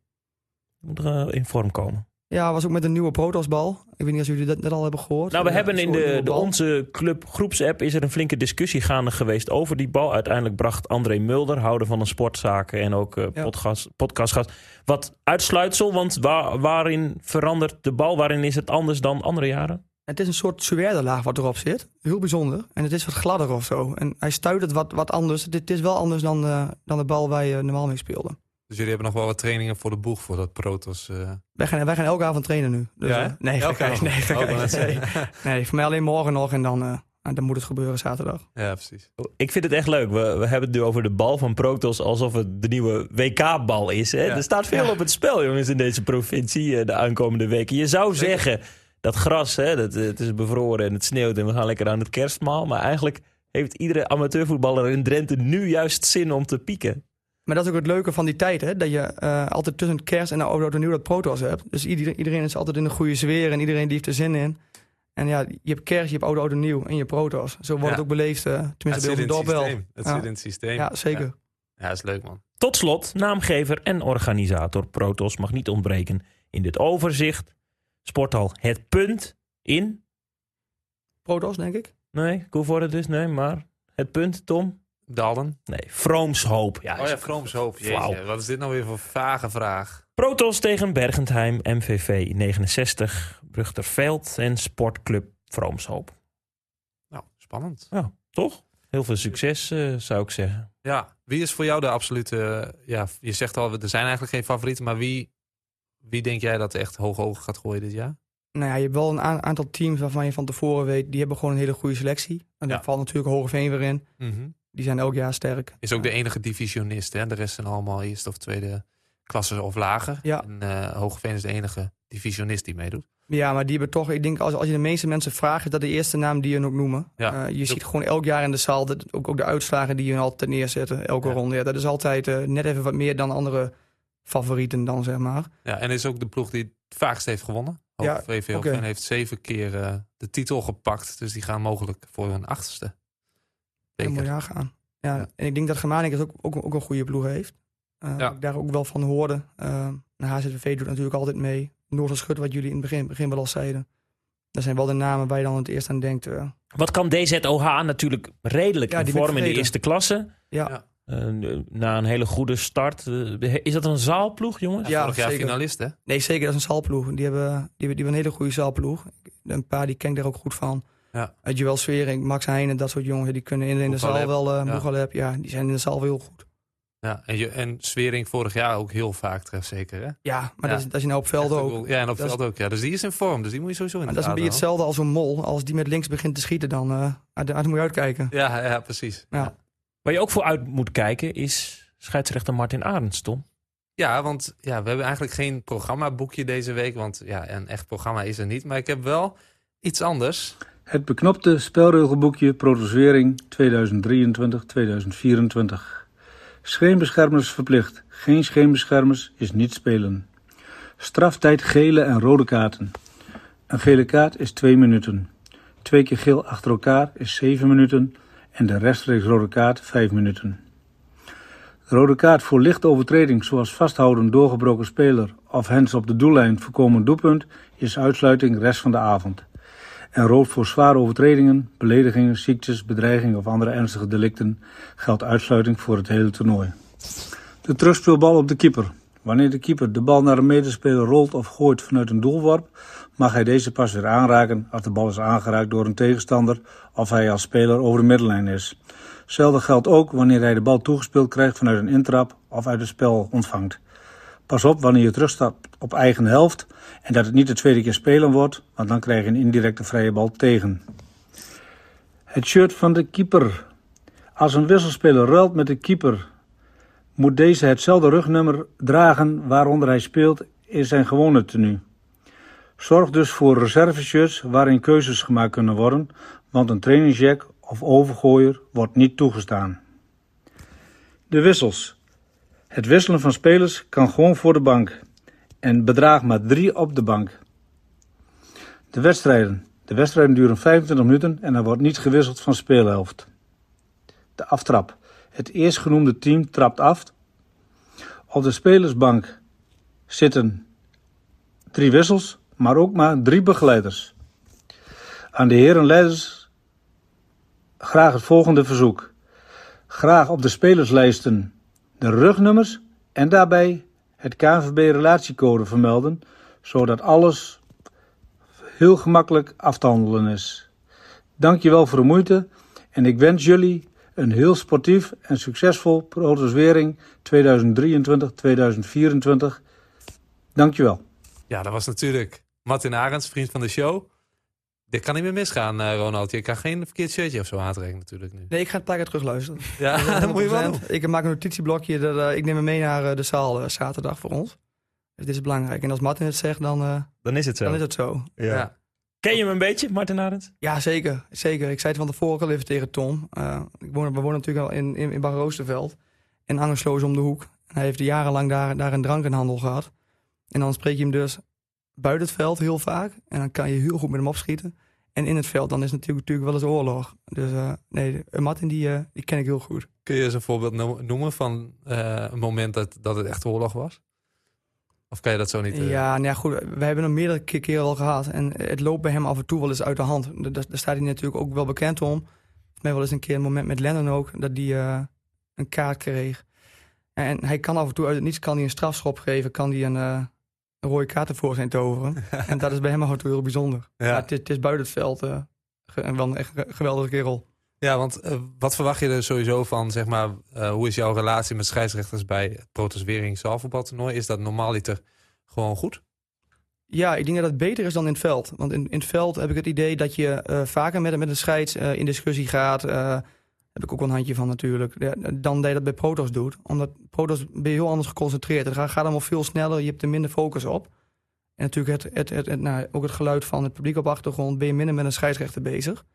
[0.79, 2.07] Moet er in vorm komen.
[2.27, 3.83] Ja, was ook met een nieuwe Protosbal.
[3.95, 5.31] Ik weet niet of jullie dat net al hebben gehoord.
[5.31, 8.81] Nou, we Ja, hebben in de, de onze club groepsapp is er een flinke discussie
[8.81, 10.13] gaande geweest over die bal.
[10.13, 13.43] Uiteindelijk bracht André Mulder, houder van een sportzaken en ook eh Ja.
[13.43, 14.51] podcast, podcastgast,
[14.85, 15.93] wat uitsluitsel.
[15.93, 18.17] Want waar, waarin verandert de bal?
[18.17, 19.85] Waarin is het anders dan andere jaren?
[20.05, 21.89] Het is een soort suède-laag wat erop zit.
[22.01, 22.65] Heel bijzonder.
[22.73, 23.93] En het is wat gladder of zo.
[23.93, 25.43] En hij stuit het wat, wat anders.
[25.43, 28.29] Dit is wel anders dan, eh, dan de bal waar je normaal mee speelde.
[28.67, 31.09] Dus jullie hebben nog wel wat trainingen voor de boeg voor dat Protos.
[31.09, 31.31] eh.
[31.51, 32.87] Wij gaan, wij gaan elke avond trainen nu.
[32.95, 34.71] Dus, Ja, nee, Elke gekheid, avond?
[34.71, 34.99] nee, nee.
[35.53, 38.41] nee, voor mij alleen morgen nog en dan, eh, dan moet het gebeuren zaterdag.
[38.53, 39.09] ja, precies.
[39.37, 40.09] Ik vind het echt leuk.
[40.09, 43.89] We, we hebben het nu over de bal van Protos alsof het de nieuwe WK-bal
[43.89, 44.11] is.
[44.11, 44.23] Hè?
[44.25, 44.35] Ja.
[44.35, 44.91] Er staat veel Ja.
[44.91, 47.75] op het spel, jongens, in deze provincie eh, de aankomende weken.
[47.75, 48.39] Je zou Zeker.
[48.39, 48.67] zeggen,
[49.01, 51.99] dat gras, hè, dat, het is bevroren en het sneeuwt en we gaan lekker aan
[51.99, 52.65] het kerstmaal.
[52.65, 53.19] Maar eigenlijk
[53.51, 57.03] heeft iedere amateurvoetballer in Drenthe nu juist zin om te pieken.
[57.45, 58.75] Maar dat is ook het leuke van die tijd, hè?
[58.77, 61.39] dat je eh, altijd tussen het kerst en de oude oud en nieuw dat protos
[61.39, 61.71] hebt.
[61.71, 64.35] Dus iedereen, iedereen is altijd in een goede sfeer en iedereen die heeft er zin
[64.35, 64.57] in.
[65.13, 67.57] En ja, je hebt kerst, je hebt oude oud en nieuw en je protos.
[67.61, 67.91] Zo wordt Ja.
[67.91, 69.63] het ook beleefd, eh, het tenminste zit bij in ons het dorp wel.
[69.65, 69.87] systeem.
[69.93, 70.13] Het Ja.
[70.15, 70.75] zit in het systeem.
[70.75, 71.25] Ja, zeker.
[71.25, 72.41] Ja, ja is leuk man.
[72.57, 77.53] Tot slot, naamgever en organisator Protos mag niet ontbreken in dit overzicht.
[78.01, 80.03] Sporthal Het Punt in...
[81.21, 81.93] Protos, denk ik.
[82.11, 84.83] Nee, Koevoorde dus, nee, maar Het Punt, Tom?
[85.05, 85.59] Dalen.
[85.65, 86.79] Nee, Vroomshoop.
[86.81, 87.77] Ja, Oh ja, Vroomshoop.
[87.77, 90.05] Jeetje, wat is dit nou weer voor vage vraag?
[90.13, 96.13] Protos tegen Bergentheim, MVV 69, Brugterveld en Sportclub Vroomshoop.
[97.09, 97.87] Nou, spannend.
[97.89, 98.63] Ja, toch?
[98.89, 100.73] Heel veel succes, eh, zou ik zeggen.
[100.81, 102.73] Ja, wie is voor jou de absolute...
[102.85, 105.31] Ja, je zegt al, er zijn eigenlijk geen favorieten, maar wie,
[105.97, 108.17] wie denk jij dat echt hoog ogen gaat gooien dit jaar?
[108.51, 111.37] Nou ja, je hebt wel een aantal teams waarvan je van tevoren weet, die hebben
[111.37, 112.39] gewoon een hele goede selectie.
[112.57, 112.83] En daar Ja.
[112.83, 114.07] valt natuurlijk Hogeveen weer in.
[114.75, 115.75] Die zijn elk jaar sterk.
[115.79, 117.25] Is ook de enige divisionist, hè?
[117.27, 118.83] De rest zijn allemaal eerste of tweede
[119.23, 120.19] klasse of lager.
[120.23, 120.43] Ja.
[120.43, 123.05] En eh Hogeveen is de enige divisionist die meedoet.
[123.27, 125.71] Ja, maar die hebben toch, ik denk als, als je de meeste mensen vraagt, is
[125.71, 127.11] dat de eerste naam die je ook noemen.
[127.15, 127.45] Ja.
[127.47, 130.05] Eh, je ziet gewoon elk jaar in de zaal, dat, ook, ook de uitslagen die
[130.05, 131.33] je altijd neerzetten, elke Ja.
[131.33, 131.55] ronde.
[131.55, 133.73] Ja, dat is altijd eh, net even wat meer dan andere
[134.23, 135.43] favorieten dan, zeg maar.
[135.63, 137.79] Ja, en is ook de ploeg die het vaakst heeft gewonnen.
[137.95, 138.77] Ja, VVL oké.
[138.81, 139.71] heeft zeven keer
[140.17, 141.19] de titel gepakt.
[141.19, 142.47] Dus die gaan mogelijk voor hun
[143.95, 144.71] Een jaar gaan.
[144.99, 145.27] Ja, Ja.
[145.35, 147.53] En ik denk dat Germanicus ook, ook, ook een goede ploeg heeft.
[147.97, 148.25] Eh, Ja.
[148.27, 149.41] wat Ik daar ook wel van hoorde.
[149.63, 151.73] Uh, HZVV doet natuurlijk altijd mee.
[151.89, 153.87] Noorderschut, wat jullie in het begin, begin wel al zeiden.
[154.51, 156.27] Dat zijn wel de namen waar je dan het eerst aan denkt.
[156.27, 156.49] eh.
[156.75, 160.29] Wat kan DZOH natuurlijk redelijk Ja, in vorm in de eerste klasse.
[160.49, 160.85] ja, Ja.
[161.05, 163.07] Eh, na een hele goede start.
[163.07, 164.87] Eh, is dat een zaalploeg, jongens?
[164.89, 165.45] Ja, Vorig jaar zeker.
[165.45, 165.87] finalist, hè?
[166.03, 167.13] nee zeker, dat is een zaalploeg.
[167.13, 169.05] Die hebben, die hebben, die hebben een hele goede zaalploeg.
[169.43, 170.83] Een paar die ken ik daar ook goed van.
[171.15, 171.33] Ja.
[171.43, 173.31] Uh, Joël Swering, Max Heijnen, dat soort jongens.
[173.31, 174.59] Die kunnen in, in de zaal wel...
[174.59, 174.71] Uh, ja.
[174.71, 176.45] Boegalep, ja, die zijn in de zaal wel heel goed.
[176.99, 180.09] Ja, en, je, en Swering vorig jaar ook heel vaak trefzeker, hè?
[180.21, 180.75] Ja, maar Ja.
[180.75, 181.87] Dat, is, dat is nou op veld ook.
[181.87, 182.69] Ja, en op Dat is- veld ook, ja.
[182.69, 184.35] Dus die is in vorm, dus die moet je sowieso in Maar de dat is
[184.35, 185.43] een beetje hetzelfde als een mol.
[185.43, 188.27] Als die met links begint te schieten, dan uh, uit, uit moet je uitkijken.
[188.29, 189.25] Ja, ja, precies.
[189.29, 189.55] Ja.
[190.01, 193.45] Waar je ook voor uit moet kijken is scheidsrechter Martin Arends, Tom.
[193.93, 196.95] Ja, want ja, we hebben eigenlijk geen programmaboekje deze week.
[196.95, 198.63] Want ja, een echt programma is er niet.
[198.65, 199.37] Maar ik heb wel
[199.79, 200.57] iets anders.
[200.85, 203.47] Het beknopte spelregelboekje Protoswering 2023-2024.
[206.61, 208.03] Scheenbeschermers verplicht.
[208.07, 210.27] Geen scheenbeschermers is niet spelen.
[210.97, 212.91] Straftijd gele en rode kaarten.
[213.67, 215.29] Een gele kaart is 2 minuten.
[215.81, 218.15] Twee keer geel achter elkaar is 7 minuten.
[218.51, 220.59] En de rechtstreeks rode kaart 5 minuten.
[221.87, 226.59] De rode kaart voor lichte overtreding zoals vasthouden doorgebroken speler of hens op de doellijn
[226.59, 227.45] voorkomen doelpunt
[227.75, 229.43] is uitsluiting rest van de avond
[230.15, 234.59] en rood voor zware overtredingen, beledigingen, ziektes, bedreigingen of andere ernstige delicten
[234.95, 236.73] geldt uitsluiting voor het hele toernooi.
[237.61, 238.91] De terugspeelbal op de keeper.
[239.21, 242.67] Wanneer de keeper de bal naar een medespeler rolt of gooit vanuit een doelworp,
[243.15, 246.61] mag hij deze pas weer aanraken als de bal is aangeraakt door een tegenstander
[246.93, 248.79] of hij als speler over de middenlijn is.
[249.21, 252.89] Hetzelfde geldt ook wanneer hij de bal toegespeeld krijgt vanuit een intrap of uit het
[252.89, 253.79] spel ontvangt.
[254.45, 256.67] Pas op wanneer je terugstapt op eigen helft
[257.01, 259.83] en dat het niet de tweede keer spelen wordt, want dan krijg je een indirecte
[259.83, 260.81] vrije bal tegen.
[262.23, 263.65] Het shirt van de keeper.
[264.33, 266.27] Als een wisselspeler ruilt met de keeper,
[267.15, 271.79] moet deze hetzelfde rugnummer dragen waaronder hij speelt in zijn gewone tenue.
[272.77, 276.09] Zorg dus voor reserveshirts waarin keuzes gemaakt kunnen worden,
[276.49, 279.79] want een trainingsjack of overgooier wordt niet toegestaan.
[281.27, 281.99] De wissels.
[282.75, 284.99] Het wisselen van spelers kan gewoon voor de bank
[285.59, 287.39] en bedraagt maar drie op de bank.
[288.89, 289.65] De wedstrijden.
[289.85, 293.27] De wedstrijden duren 25 minuten en er wordt niet gewisseld van speelhelft.
[294.35, 294.97] De aftrap.
[295.29, 297.03] Het eerstgenoemde team trapt af.
[298.25, 299.39] Op de spelersbank
[300.05, 300.65] zitten
[301.71, 304.15] drie wissels, maar ook maar drie begeleiders.
[305.31, 306.49] Aan de heren leiders
[307.77, 309.13] graag het volgende verzoek.
[309.87, 311.54] Graag op de spelerslijsten
[311.97, 312.79] de rugnummers
[313.11, 313.85] en daarbij
[314.15, 316.21] het KNVB-relatiecode vermelden,
[316.61, 317.59] zodat alles
[318.77, 320.69] heel gemakkelijk af te handelen is.
[321.35, 322.47] Dankjewel voor de moeite
[322.89, 326.99] en ik wens jullie Een heel sportief en succesvol Protos Wering 2023-2024.
[330.53, 331.01] Dankjewel.
[331.47, 334.05] Ja, dat was natuurlijk Martin Arends, vriend van de show.
[334.95, 336.31] Dit kan niet meer misgaan, eh, Ronald.
[336.31, 338.45] Je kan geen verkeerd shirtje of zo aantrekken natuurlijk nu.
[338.49, 339.61] Nee, ik ga het keer terugluisteren.
[339.79, 340.81] Ja, dat moet je wel doen.
[340.81, 340.85] 100%.
[340.87, 341.99] Ik maak een notitieblokje.
[341.99, 344.57] Dat, eh, ik neem hem mee naar eh, de zaal zaterdag voor ons.
[345.15, 345.83] Dus dit is belangrijk.
[345.83, 347.65] En als Martin het zegt, dan, eh, Dan is het zo.
[347.65, 348.23] dan is het zo.
[348.35, 348.45] Ja.
[348.45, 348.77] Ja.
[349.19, 350.51] Ken je hem een beetje, Martin Arends?
[350.59, 351.25] Ja, zeker.
[351.29, 351.69] zeker.
[351.69, 353.27] Ik zei het van tevoren al even tegen Tom.
[353.29, 355.95] Eh, ik woon, we wonen natuurlijk al in, in, in Bar Roosterveld.
[356.45, 357.41] En Angerslo is om de hoek.
[357.41, 359.91] En hij heeft jarenlang daar, daar een drankenhandel gehad.
[360.47, 361.37] En dan spreek je hem dus
[361.93, 363.13] buiten het veld heel vaak.
[363.27, 364.77] En dan kan je heel goed met hem opschieten.
[365.15, 367.15] En in het veld, dan is het natuurlijk, natuurlijk wel eens oorlog.
[367.25, 369.87] Dus eh, nee, eh, Martin die, eh, die ken ik heel goed.
[370.03, 373.73] Kun je eens een voorbeeld no- noemen van een moment dat, dat het echt oorlog
[373.73, 374.01] was?
[375.09, 375.75] Of kan je dat zo niet?
[375.77, 376.51] Ja, nou ja, goed.
[376.53, 378.27] We hebben hem meerdere ke- keren al gehad.
[378.27, 380.31] En het loopt bij hem af en toe wel eens uit de hand.
[380.43, 382.27] Daar, daar staat hij natuurlijk ook wel bekend om.
[382.81, 384.41] Mij wel eens een keer een moment met Lennon ook.
[384.41, 385.07] Dat hij
[385.55, 386.45] een kaart kreeg.
[387.13, 389.51] En hij kan af en toe uit het niets kan hij een strafschop geven.
[389.51, 390.29] Kan hij een, een
[390.87, 392.23] rode kaart ervoor zijn toveren.
[392.47, 393.89] en dat is bij hem toe heel bijzonder.
[393.97, 394.15] Ja.
[394.15, 395.19] Het, is- het is buiten het veld.
[395.85, 397.47] ge- en wel een echt geweldige kerel.
[397.77, 401.13] Ja, want eh, wat verwacht je er sowieso van, zeg maar, eh, hoe is jouw
[401.13, 404.15] relatie met scheidsrechters bij het Protoswering zaalvoetbaltoernooi?
[404.15, 404.99] Is dat normaaliter
[405.45, 406.03] gewoon goed?
[406.85, 408.51] Ja, ik denk dat het beter is dan in het veld.
[408.55, 411.37] Want in, in het veld heb ik het idee dat je vaker met, met een
[411.37, 412.83] scheids in discussie gaat.
[413.75, 414.93] Heb ik ook wel een handje van natuurlijk.
[414.97, 416.57] Ja, dan dat je dat bij Protos doet.
[416.63, 418.65] Omdat Protos ben je heel anders geconcentreerd.
[418.65, 419.79] Het gaat, gaat allemaal veel sneller.
[419.79, 420.85] Je hebt er minder focus op.
[421.55, 424.09] En natuurlijk het, het, het, het- nou, ook het geluid van het publiek op de
[424.09, 424.57] achtergrond.
[424.57, 426.05] Ben je minder met een scheidsrechter bezig.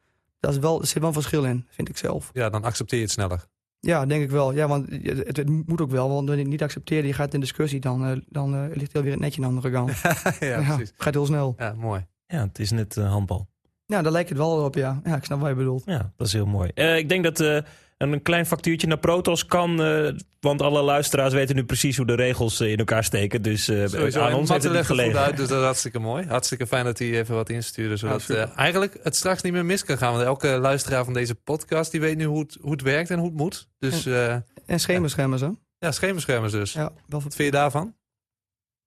[0.40, 2.30] Dat is wel, er zit wel een verschil in, vind ik zelf.
[2.32, 3.44] Ja, dan accepteer je het sneller.
[3.80, 4.52] Ja, denk ik wel.
[4.52, 6.06] Ja, want het, het moet ook wel.
[6.08, 8.92] Want wanneer je het niet accepteert, je gaat in discussie, dan, eh, dan eh, ligt
[8.92, 9.90] heel weer het netje aan de andere kant.
[10.40, 10.92] ja, precies.
[10.96, 11.54] gaat heel snel.
[11.58, 12.06] Ja, mooi.
[12.26, 13.48] Ja, het is net eh, handbal.
[13.90, 15.00] Ja, daar lijkt het wel op, ja.
[15.04, 15.82] Ja, ik snap wat je bedoelt.
[15.86, 16.70] Ja, dat is heel mooi.
[16.74, 17.58] Eh, ik denk dat eh,
[17.98, 19.82] een klein factuurtje naar Protos kan.
[19.82, 23.42] eh, want alle luisteraars weten nu precies hoe de regels in elkaar steken.
[23.42, 24.20] Dus eh, Sowieso.
[24.20, 25.18] aan ons heeft het niet gelegen.
[25.20, 26.26] uit, dus dat is hartstikke mooi.
[26.26, 27.96] Hartstikke fijn dat hij even wat instuurde.
[27.96, 30.12] Zodat eh, eigenlijk het straks niet meer mis kan gaan.
[30.12, 33.18] Want elke luisteraar van deze podcast die weet nu hoe het, hoe het werkt en
[33.18, 33.68] hoe het moet.
[33.78, 34.32] Dus eh
[34.66, 35.48] En schemerschermers, hè?
[35.78, 36.72] ja, scheenbeschermers dus.
[36.72, 37.94] Ja, wel Wat vind je daarvan?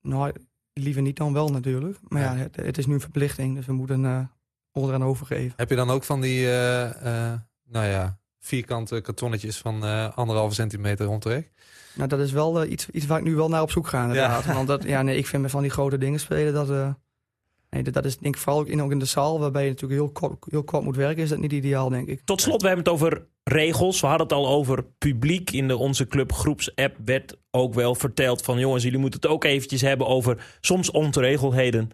[0.01, 0.31] Nou,
[0.73, 1.97] liever niet dan wel natuurlijk.
[2.07, 2.37] Maar ja, Ja.
[2.39, 4.29] het, het is nu een verplichting, dus we moeten
[4.73, 5.53] eh ons eraan overgeven.
[5.55, 10.53] Heb je dan ook van die, eh, eh, nou ja, vierkante kartonnetjes van eh anderhalve
[10.53, 11.51] centimeter rondtrek?
[11.95, 14.45] Nou, dat is wel iets, iets waar ik nu wel naar op zoek ga inderdaad.
[14.45, 16.89] Want dat, ja, nee, ik vind me van die grote dingen spelen, dat, eh,
[17.69, 20.01] nee, dat, is denk ik vooral ook in, ook in de zaal, waarbij je natuurlijk
[20.01, 22.21] heel kort, heel kort moet werken, is dat niet ideaal, denk ik.
[22.25, 24.01] Tot slot, we hebben het over regels.
[24.01, 25.51] We hadden het al over publiek.
[25.51, 28.59] In de Onze Club groepsapp werd ook wel verteld van...
[28.59, 31.89] jongens, jullie moeten het ook eventjes hebben over soms ongeregeldheden...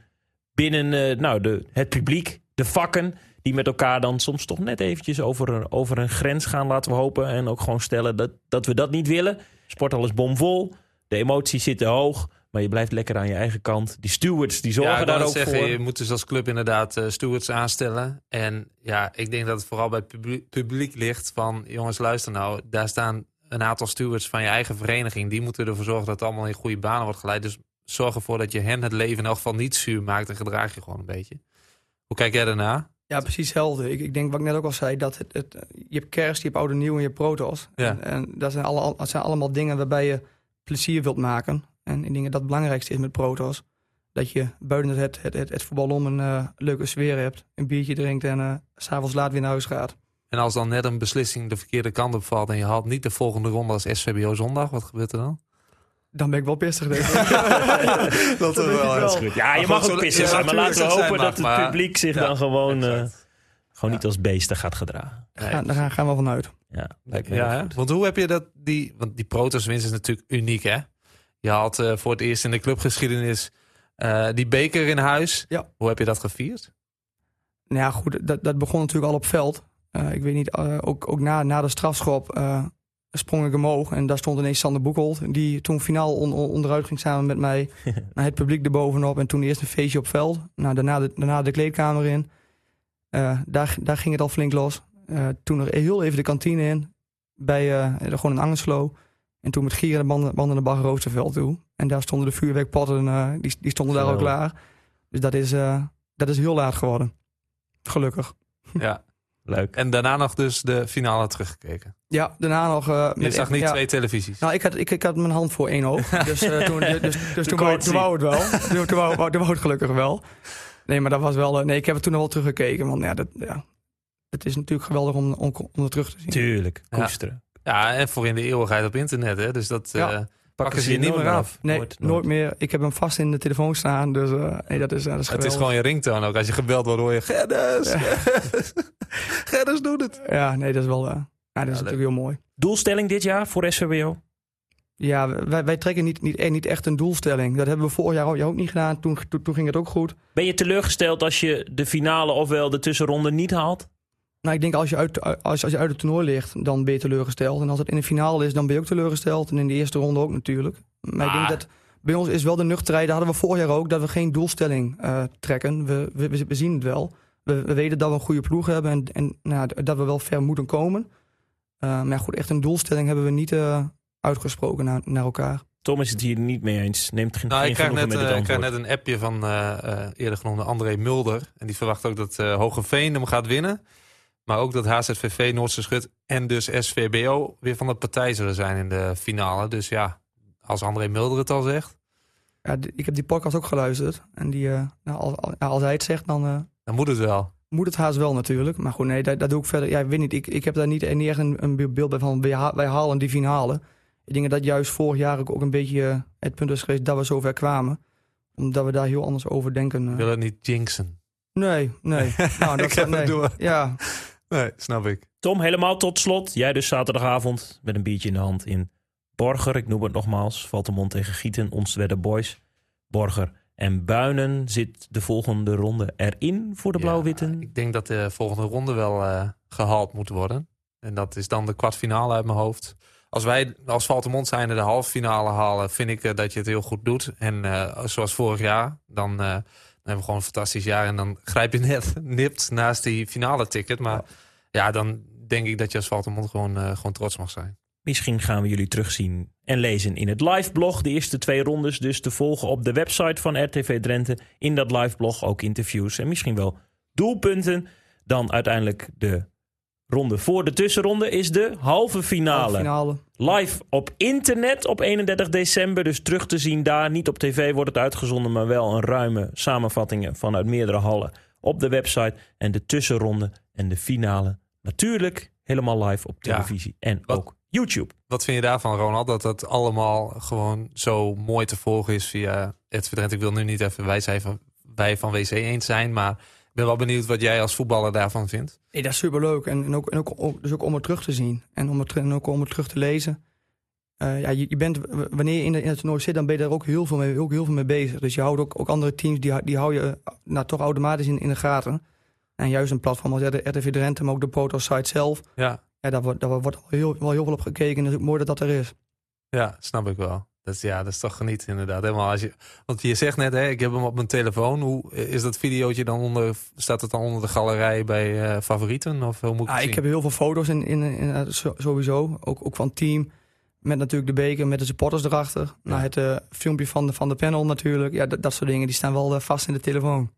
[0.53, 3.15] binnen eh, nou, de, het publiek, de vakken...
[3.41, 6.91] die met elkaar dan soms toch net eventjes over een, over een grens gaan, laten
[6.91, 7.27] we hopen.
[7.27, 9.37] En ook gewoon stellen dat, dat we dat niet willen.
[9.67, 10.73] Sporthal is bomvol,
[11.07, 12.29] de emoties zitten hoog...
[12.51, 13.97] maar je blijft lekker aan je eigen kant.
[13.99, 15.67] Die stewards, die zorgen ik daar ook zeggen, voor.
[15.67, 18.23] Je moet dus als club inderdaad eh, stewards aanstellen.
[18.29, 21.63] En ja, ik denk dat het vooral bij het publiek, publiek ligt van...
[21.67, 25.29] jongens, luister nou, daar staan een aantal stewards van je eigen vereniging.
[25.29, 27.41] Die moeten ervoor zorgen dat het allemaal in goede banen wordt geleid.
[27.41, 30.29] Dus zorg ervoor dat je hen het leven in elk geval niet zuur maakt...
[30.29, 31.39] en gedraag je gewoon een beetje.
[32.09, 32.89] Hoe kijk jij daarna?
[33.05, 33.91] Ja, precies hetzelfde.
[33.91, 36.41] Ik, ik denk wat ik net ook al zei, dat het, het, je hebt kerst,
[36.41, 37.69] je hebt oude nieuw en je hebt protos.
[37.75, 37.89] Ja.
[37.89, 40.21] En, en dat, zijn alle, dat zijn allemaal dingen waarbij je
[40.63, 41.63] plezier wilt maken.
[41.83, 43.63] En ik denk dat het belangrijkste is met protos.
[44.11, 47.67] Dat je buiten het, het, het, het voetbal om een eh, leuke sfeer hebt, een
[47.67, 49.95] biertje drinkt en eh, s s'avonds laat weer naar huis gaat.
[50.29, 52.49] En als dan net een beslissing de verkeerde kant op valt...
[52.49, 55.39] en je haalt niet de volgende ronde als SVBO zondag, wat gebeurt er dan?
[56.11, 58.39] Dan ben ik wel pissig, denk ik.
[58.39, 58.99] dat wel.
[58.99, 59.33] Dat is goed.
[59.33, 61.65] Ja, je mag ook zo- pissen ja, zijn, maar laten we hopen dat het maar-
[61.65, 63.03] publiek zich Ja, dan gewoon, eh,
[63.73, 65.27] gewoon niet als beesten gaat gedragen.
[65.33, 66.49] Ga- daar gaan we vanuit.
[66.69, 67.73] Ja, lijkt me Ja, goed.
[67.73, 68.43] want hoe heb je dat?
[68.53, 70.77] Die, want die Protos-winst is natuurlijk uniek, hè?
[71.39, 73.51] Je had eh, voor het eerst in de clubgeschiedenis
[73.95, 75.45] eh, die beker in huis.
[75.47, 75.69] Ja.
[75.77, 76.71] Hoe heb je dat gevierd?
[77.67, 79.63] Nou ja, goed, dat, dat begon natuurlijk al op veld.
[79.91, 80.51] Eh, ik weet niet,
[80.81, 82.65] ook, ook na, na de strafschop eh,
[83.11, 83.91] sprong ik omhoog.
[83.91, 85.33] En daar stond ineens Sander Boekholt.
[85.33, 87.69] Die toen finaal on- on- onderuit ging samen met mij.
[88.13, 89.19] naar het publiek erbovenop.
[89.19, 90.39] En toen eerst een feestje op veld.
[90.55, 92.29] Nou, daarna, de, daarna de kleedkamer in.
[93.09, 94.81] Eh, daar, daar ging het al flink los.
[95.05, 96.93] Eh, toen nog heel even de kantine in.
[97.35, 98.93] Bij eh, gewoon een Angelslo.
[99.41, 101.57] En toen met gieren de banden, banden naar Bagger Roosterveld toe.
[101.75, 103.05] En daar stonden de vuurwerkpotten.
[103.41, 104.61] die, die stonden daar al klaar.
[105.09, 105.49] Dus dat is,
[106.15, 107.13] dat is heel laat geworden.
[107.83, 108.33] Gelukkig.
[108.73, 109.03] ja.
[109.49, 109.75] Leuk.
[109.75, 111.95] En daarna nog dus de finale teruggekeken.
[112.07, 112.89] Ja, daarna nog...
[112.89, 113.71] eh, Je zag niet ja.
[113.71, 114.39] twee televisies.
[114.39, 116.09] Nou, ik had, ik, ik had mijn hand voor één oog.
[116.25, 118.59] Dus, eh, toen, dus, dus, dus toen, wou, het toen wou het wel.
[118.69, 120.23] Toen, toen, wou, toen wou het gelukkig wel.
[120.85, 121.59] Nee, maar dat was wel...
[121.59, 122.87] eh, nee, ik heb het toen nog wel teruggekeken.
[122.87, 123.65] Want ja, dat, ja,
[124.29, 126.29] het is natuurlijk geweldig om, om, om er terug te zien.
[126.29, 126.97] Tuurlijk, Ja.
[126.97, 127.43] koesteren.
[127.63, 129.37] Ja, en voor in de eeuwigheid op internet.
[129.37, 129.51] Hè?
[129.51, 130.11] Dus dat Ja.
[130.11, 130.19] eh,
[130.55, 131.57] pakken ze je niet meer af.
[131.61, 132.53] Nee, nooit, meer.
[132.57, 134.13] Ik heb hem vast in de telefoon staan.
[134.13, 136.35] Dus eh, nee, dat is, dat is Het is gewoon je ringtoon ook.
[136.35, 137.93] Als je gebeld wordt, hoor je Gerdes.
[139.51, 140.21] Gerdes doet het.
[140.29, 141.09] Ja, nee, dat is wel...
[141.09, 141.21] eh, ja,
[141.53, 141.67] dat is leuk.
[141.83, 142.37] natuurlijk heel mooi.
[142.55, 144.17] Doelstelling dit jaar voor SVBO?
[144.95, 147.57] Ja, wij, wij trekken niet, niet, eh, niet echt een doelstelling.
[147.57, 148.99] Dat hebben we vorig jaar ook, ook niet gedaan.
[148.99, 150.15] Toen, toen, toen ging het ook goed.
[150.33, 153.87] Ben je teleurgesteld als je de finale ofwel de tussenronde niet haalt?
[154.41, 156.93] Nou, ik denk als je, uit, als, als je uit het toernooi ligt, dan ben
[156.93, 157.61] je teleurgesteld.
[157.61, 159.51] En als het in de finale is, dan ben je ook teleurgesteld.
[159.51, 160.77] En in de eerste ronde ook natuurlijk.
[161.01, 161.67] Maar ik denk dat
[162.01, 164.31] bij ons is wel de nuchterheid, dat hadden we vorig jaar ook, dat we geen
[164.31, 165.85] doelstelling eh, trekken.
[165.85, 166.09] We-
[166.47, 167.13] we zien het wel.
[167.49, 170.19] We, we weten dat we een goede ploeg hebben en, en nou, dat we wel
[170.19, 171.11] ver moeten komen.
[171.79, 173.85] Eh, maar goed, echt een doelstelling hebben we niet eh,
[174.21, 175.67] uitgesproken naar, naar elkaar.
[175.81, 177.09] Tom is het hier niet mee eens.
[177.09, 179.43] Neemt geen, Nou, geen ik krijg, net, met eh, ik krijg net een appje van
[179.43, 181.51] eh, eh, eerder genoemde André Mulder.
[181.57, 183.81] En die verwacht ook dat eh Hogeveen hem gaat winnen.
[184.43, 188.77] Maar ook dat HZVV, Noordse Schut en dus SVBO weer van de partij zullen zijn
[188.77, 189.67] in de finale.
[189.67, 190.21] Dus ja,
[190.61, 191.97] als André Mulder het al zegt,
[192.61, 194.21] Ja, ik heb die podcast ook geluisterd.
[194.33, 196.59] En die, eh, nou, als, als hij het zegt, dan eh,
[196.89, 197.51] dan moet het wel.
[197.69, 198.77] moet het haast wel natuurlijk.
[198.77, 199.89] Maar goed, nee, dat, dat doe ik verder.
[199.89, 200.33] Ja, ik weet niet.
[200.33, 202.87] Ik, ik heb daar niet, niet echt een, een beeld bij van wij, ha- wij
[202.87, 203.81] halen die finale.
[204.25, 207.05] Ik denk dat juist vorig jaar ook, ook een beetje eh, het punt is geweest
[207.05, 207.99] dat we zover kwamen.
[208.55, 210.05] Omdat we daar heel anders over denken.
[210.05, 210.11] eh.
[210.11, 211.19] Ik wil het niet jinxen.
[211.53, 212.33] Nee, nee.
[212.59, 213.25] Nou, dat Ik heb het nee.
[213.25, 213.51] door.
[213.57, 213.95] Ja,
[214.47, 215.23] Nee, snap ik.
[215.39, 216.53] Tom, helemaal tot slot.
[216.53, 218.89] Jij dus zaterdagavond met een biertje in de hand in
[219.35, 219.75] Borger.
[219.75, 220.67] Ik noem het nogmaals.
[220.67, 222.61] Valtemont tegen Gieten, ons de Boys.
[223.07, 227.61] Borger en Buinen zit de volgende ronde erin voor de Ja, Blauw-Witten.
[227.61, 230.69] Ik denk dat de volgende ronde wel eh, gehaald moet worden.
[230.99, 232.95] En dat is dan de kwartfinale uit mijn hoofd.
[233.29, 236.67] Als wij als Valtemont zijnde de halve finale halen, vind ik eh, dat je het
[236.67, 237.31] heel goed doet.
[237.37, 239.63] En eh, zoals vorig jaar, dan, dan hebben
[240.03, 241.05] we gewoon een fantastisch jaar.
[241.05, 243.99] En dan grijp je net nipt naast die finale ticket.
[243.99, 244.23] Maar
[244.71, 247.77] ja, dan denk ik dat je als Valtemont gewoon, gewoon trots mag zijn.
[248.01, 251.01] Misschien gaan we jullie terugzien en lezen in het liveblog.
[251.01, 254.37] De eerste twee rondes dus te volgen op de website van RTV Drenthe.
[254.57, 256.77] In dat liveblog ook interviews en misschien wel
[257.13, 257.87] doelpunten.
[258.23, 259.45] Dan uiteindelijk de
[260.07, 262.77] ronde voor de tussenronde is de halve finale.
[262.77, 263.17] finale.
[263.35, 266.03] Live op internet op 31 december.
[266.03, 267.09] Dus terug te zien daar.
[267.09, 271.79] Niet op tv wordt het uitgezonden, maar wel een ruime samenvattingen vanuit meerdere hallen op
[271.79, 272.33] de website.
[272.57, 276.51] En de tussenronde en de finale natuurlijk helemaal live op Ja.
[276.55, 278.13] televisie en Wat- ook YouTube.
[278.27, 279.27] Wat vind je daarvan, Ronald?
[279.27, 283.31] Dat dat allemaal gewoon zo mooi te volgen is via het verdrent.
[283.31, 284.59] Ik wil nu niet even wij, zijn van,
[284.95, 288.47] wij van WC eens zijn, maar ik ben wel benieuwd wat jij als voetballer daarvan
[288.47, 288.79] vindt.
[288.91, 289.65] Nee, dat is superleuk.
[289.65, 291.63] En, en, ook, en ook, dus ook om het terug te zien.
[291.73, 293.43] En, om het, en ook om het terug te lezen.
[294.17, 294.99] Eh, ja, je, je bent,
[295.29, 297.17] wanneer je in, de, in het toernooi zit, dan ben je daar ook heel veel
[297.17, 298.19] mee, ook heel veel mee bezig.
[298.19, 300.79] Dus je houdt ook, ook andere teams, die, hou- die hou je eh, nou, toch
[300.79, 302.05] automatisch in, in de gaten.
[302.55, 305.41] En juist een platform als RTV Drenthe, maar ook de Proto-site zelf.
[305.55, 307.97] Ja, Ja, daar wordt, daar wordt heel, wel heel veel op gekeken.
[307.97, 308.93] En het is ook mooi dat dat er is.
[309.49, 310.47] ja snap ik wel.
[310.63, 312.03] Dat is, ja, dat is toch genieten inderdaad.
[312.03, 312.53] Helemaal als je,
[312.85, 314.81] want je zegt net, hè, ik heb hem op mijn telefoon.
[314.81, 316.55] Hoe is dat videootje dan onder?
[316.75, 319.23] Staat het dan onder de galerij bij eh, favorieten?
[319.23, 321.73] Of hoe moet ik Ah, ik heb heel veel foto's in, in, in, eh, so-
[321.77, 322.37] sowieso.
[322.39, 323.31] Ook, ook van het team.
[323.79, 325.75] Met natuurlijk de beker, met de supporters erachter.
[325.83, 328.13] Nou, het eh, filmpje van de, van de panel natuurlijk.
[328.13, 330.31] Ja, dat, soort dingen die staan wel vast in de telefoon.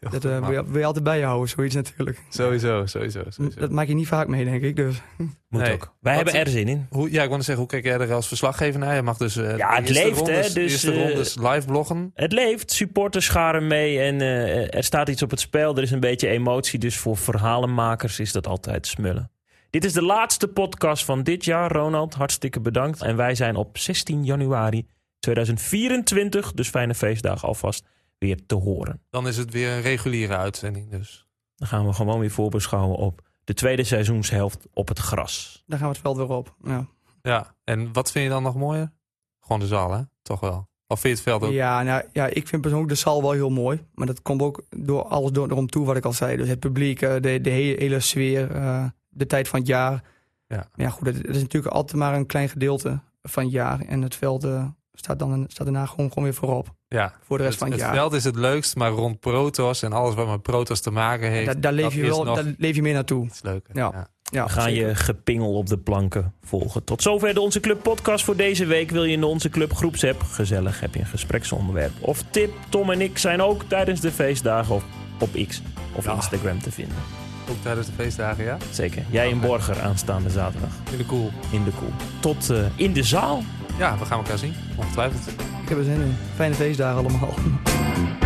[0.00, 2.22] Heel Dat goed, eh, wil, je, wil je altijd bij je houden, zoiets natuurlijk.
[2.28, 3.22] Sowieso, sowieso.
[3.28, 3.60] sowieso.
[3.60, 4.76] Dat maak je niet vaak mee, denk ik.
[4.76, 5.02] Dus.
[5.48, 5.72] Moet Nee.
[5.72, 5.94] ook.
[6.00, 6.86] Wij Wat- hebben er zin in.
[6.90, 8.94] Hoe, ja, ik wilde zeggen, hoe kijk jij er als verslaggever naar?
[8.94, 12.10] Je mag dus eh, Ja, het leeft, hè, dus, eerste eh, rondes live bloggen.
[12.14, 15.76] Het leeft, supporters scharen mee en eh, er staat iets op het spel.
[15.76, 19.30] Er is een beetje emotie, dus voor verhalenmakers is dat altijd smullen.
[19.70, 22.14] Dit is de laatste podcast van dit jaar, Ronald.
[22.14, 23.02] Hartstikke bedankt.
[23.02, 24.86] En wij zijn op 16 januari
[25.18, 27.84] 2024, dus fijne feestdagen alvast,
[28.18, 29.02] weer te horen.
[29.10, 31.26] Dan is het weer een reguliere uitzending dus.
[31.56, 35.64] Dan gaan we gewoon weer voorbeschouwen op de tweede seizoenshelft op het gras.
[35.66, 36.54] Daar gaan we het veld weer op.
[36.62, 36.86] Ja,
[37.22, 38.92] Ja, en wat vind je dan nog mooier?
[39.40, 40.02] Gewoon de zaal, hè?
[40.22, 40.68] Toch wel.
[40.88, 41.56] Of vind je het veld ook?
[41.56, 43.86] ja, nou, ja, ik vind persoonlijk de zaal wel heel mooi.
[43.94, 46.36] Maar dat komt ook door alles door, erom toe wat ik al zei.
[46.36, 50.02] Dus het publiek, eh, de, de hele, hele sfeer, eh, de tijd van het jaar.
[50.46, 50.56] Ja.
[50.56, 53.80] Maar ja, goed, het, het is natuurlijk altijd maar een klein gedeelte van het jaar.
[53.80, 56.74] En het veld eh, staat, dan, staat daarna gewoon, gewoon weer voorop.
[56.88, 57.12] Ja.
[57.22, 57.94] Voor de rest van het, jaar.
[57.94, 61.46] veld is het leukst, maar rond Protos en alles wat met Protos te maken heeft,
[61.46, 63.24] Daar, daar, leef dat je is wel, nog daar leef je meer naartoe.
[63.26, 63.76] iets leuker.
[63.76, 64.08] Ja.
[64.30, 64.88] Ja, We gaan zeker.
[64.88, 66.84] je gepingel op de planken volgen.
[66.84, 68.90] Tot zover de Onze Club podcast voor deze week.
[68.90, 70.22] Wil je in de Onze Club groepsapp?
[70.22, 72.52] Gezellig, heb je een gespreksonderwerp of tip?
[72.68, 74.82] Tom en ik zijn ook tijdens de feestdagen op,
[75.20, 75.62] op X
[75.94, 76.14] of Ja.
[76.14, 76.96] Instagram te vinden.
[77.50, 78.56] Ook tijdens de feestdagen, ja?
[78.70, 79.02] Zeker.
[79.10, 79.40] Jij in.
[79.40, 81.30] Borger aanstaande zaterdag In de cool.
[81.52, 81.92] in de koel.
[82.20, 83.42] Tot eh, in de zaal.
[83.78, 84.54] Ja, we gaan elkaar zien.
[84.76, 85.28] Ongetwijfeld.
[85.62, 86.16] Ik heb er zin in.
[86.34, 87.34] Fijne feestdagen allemaal.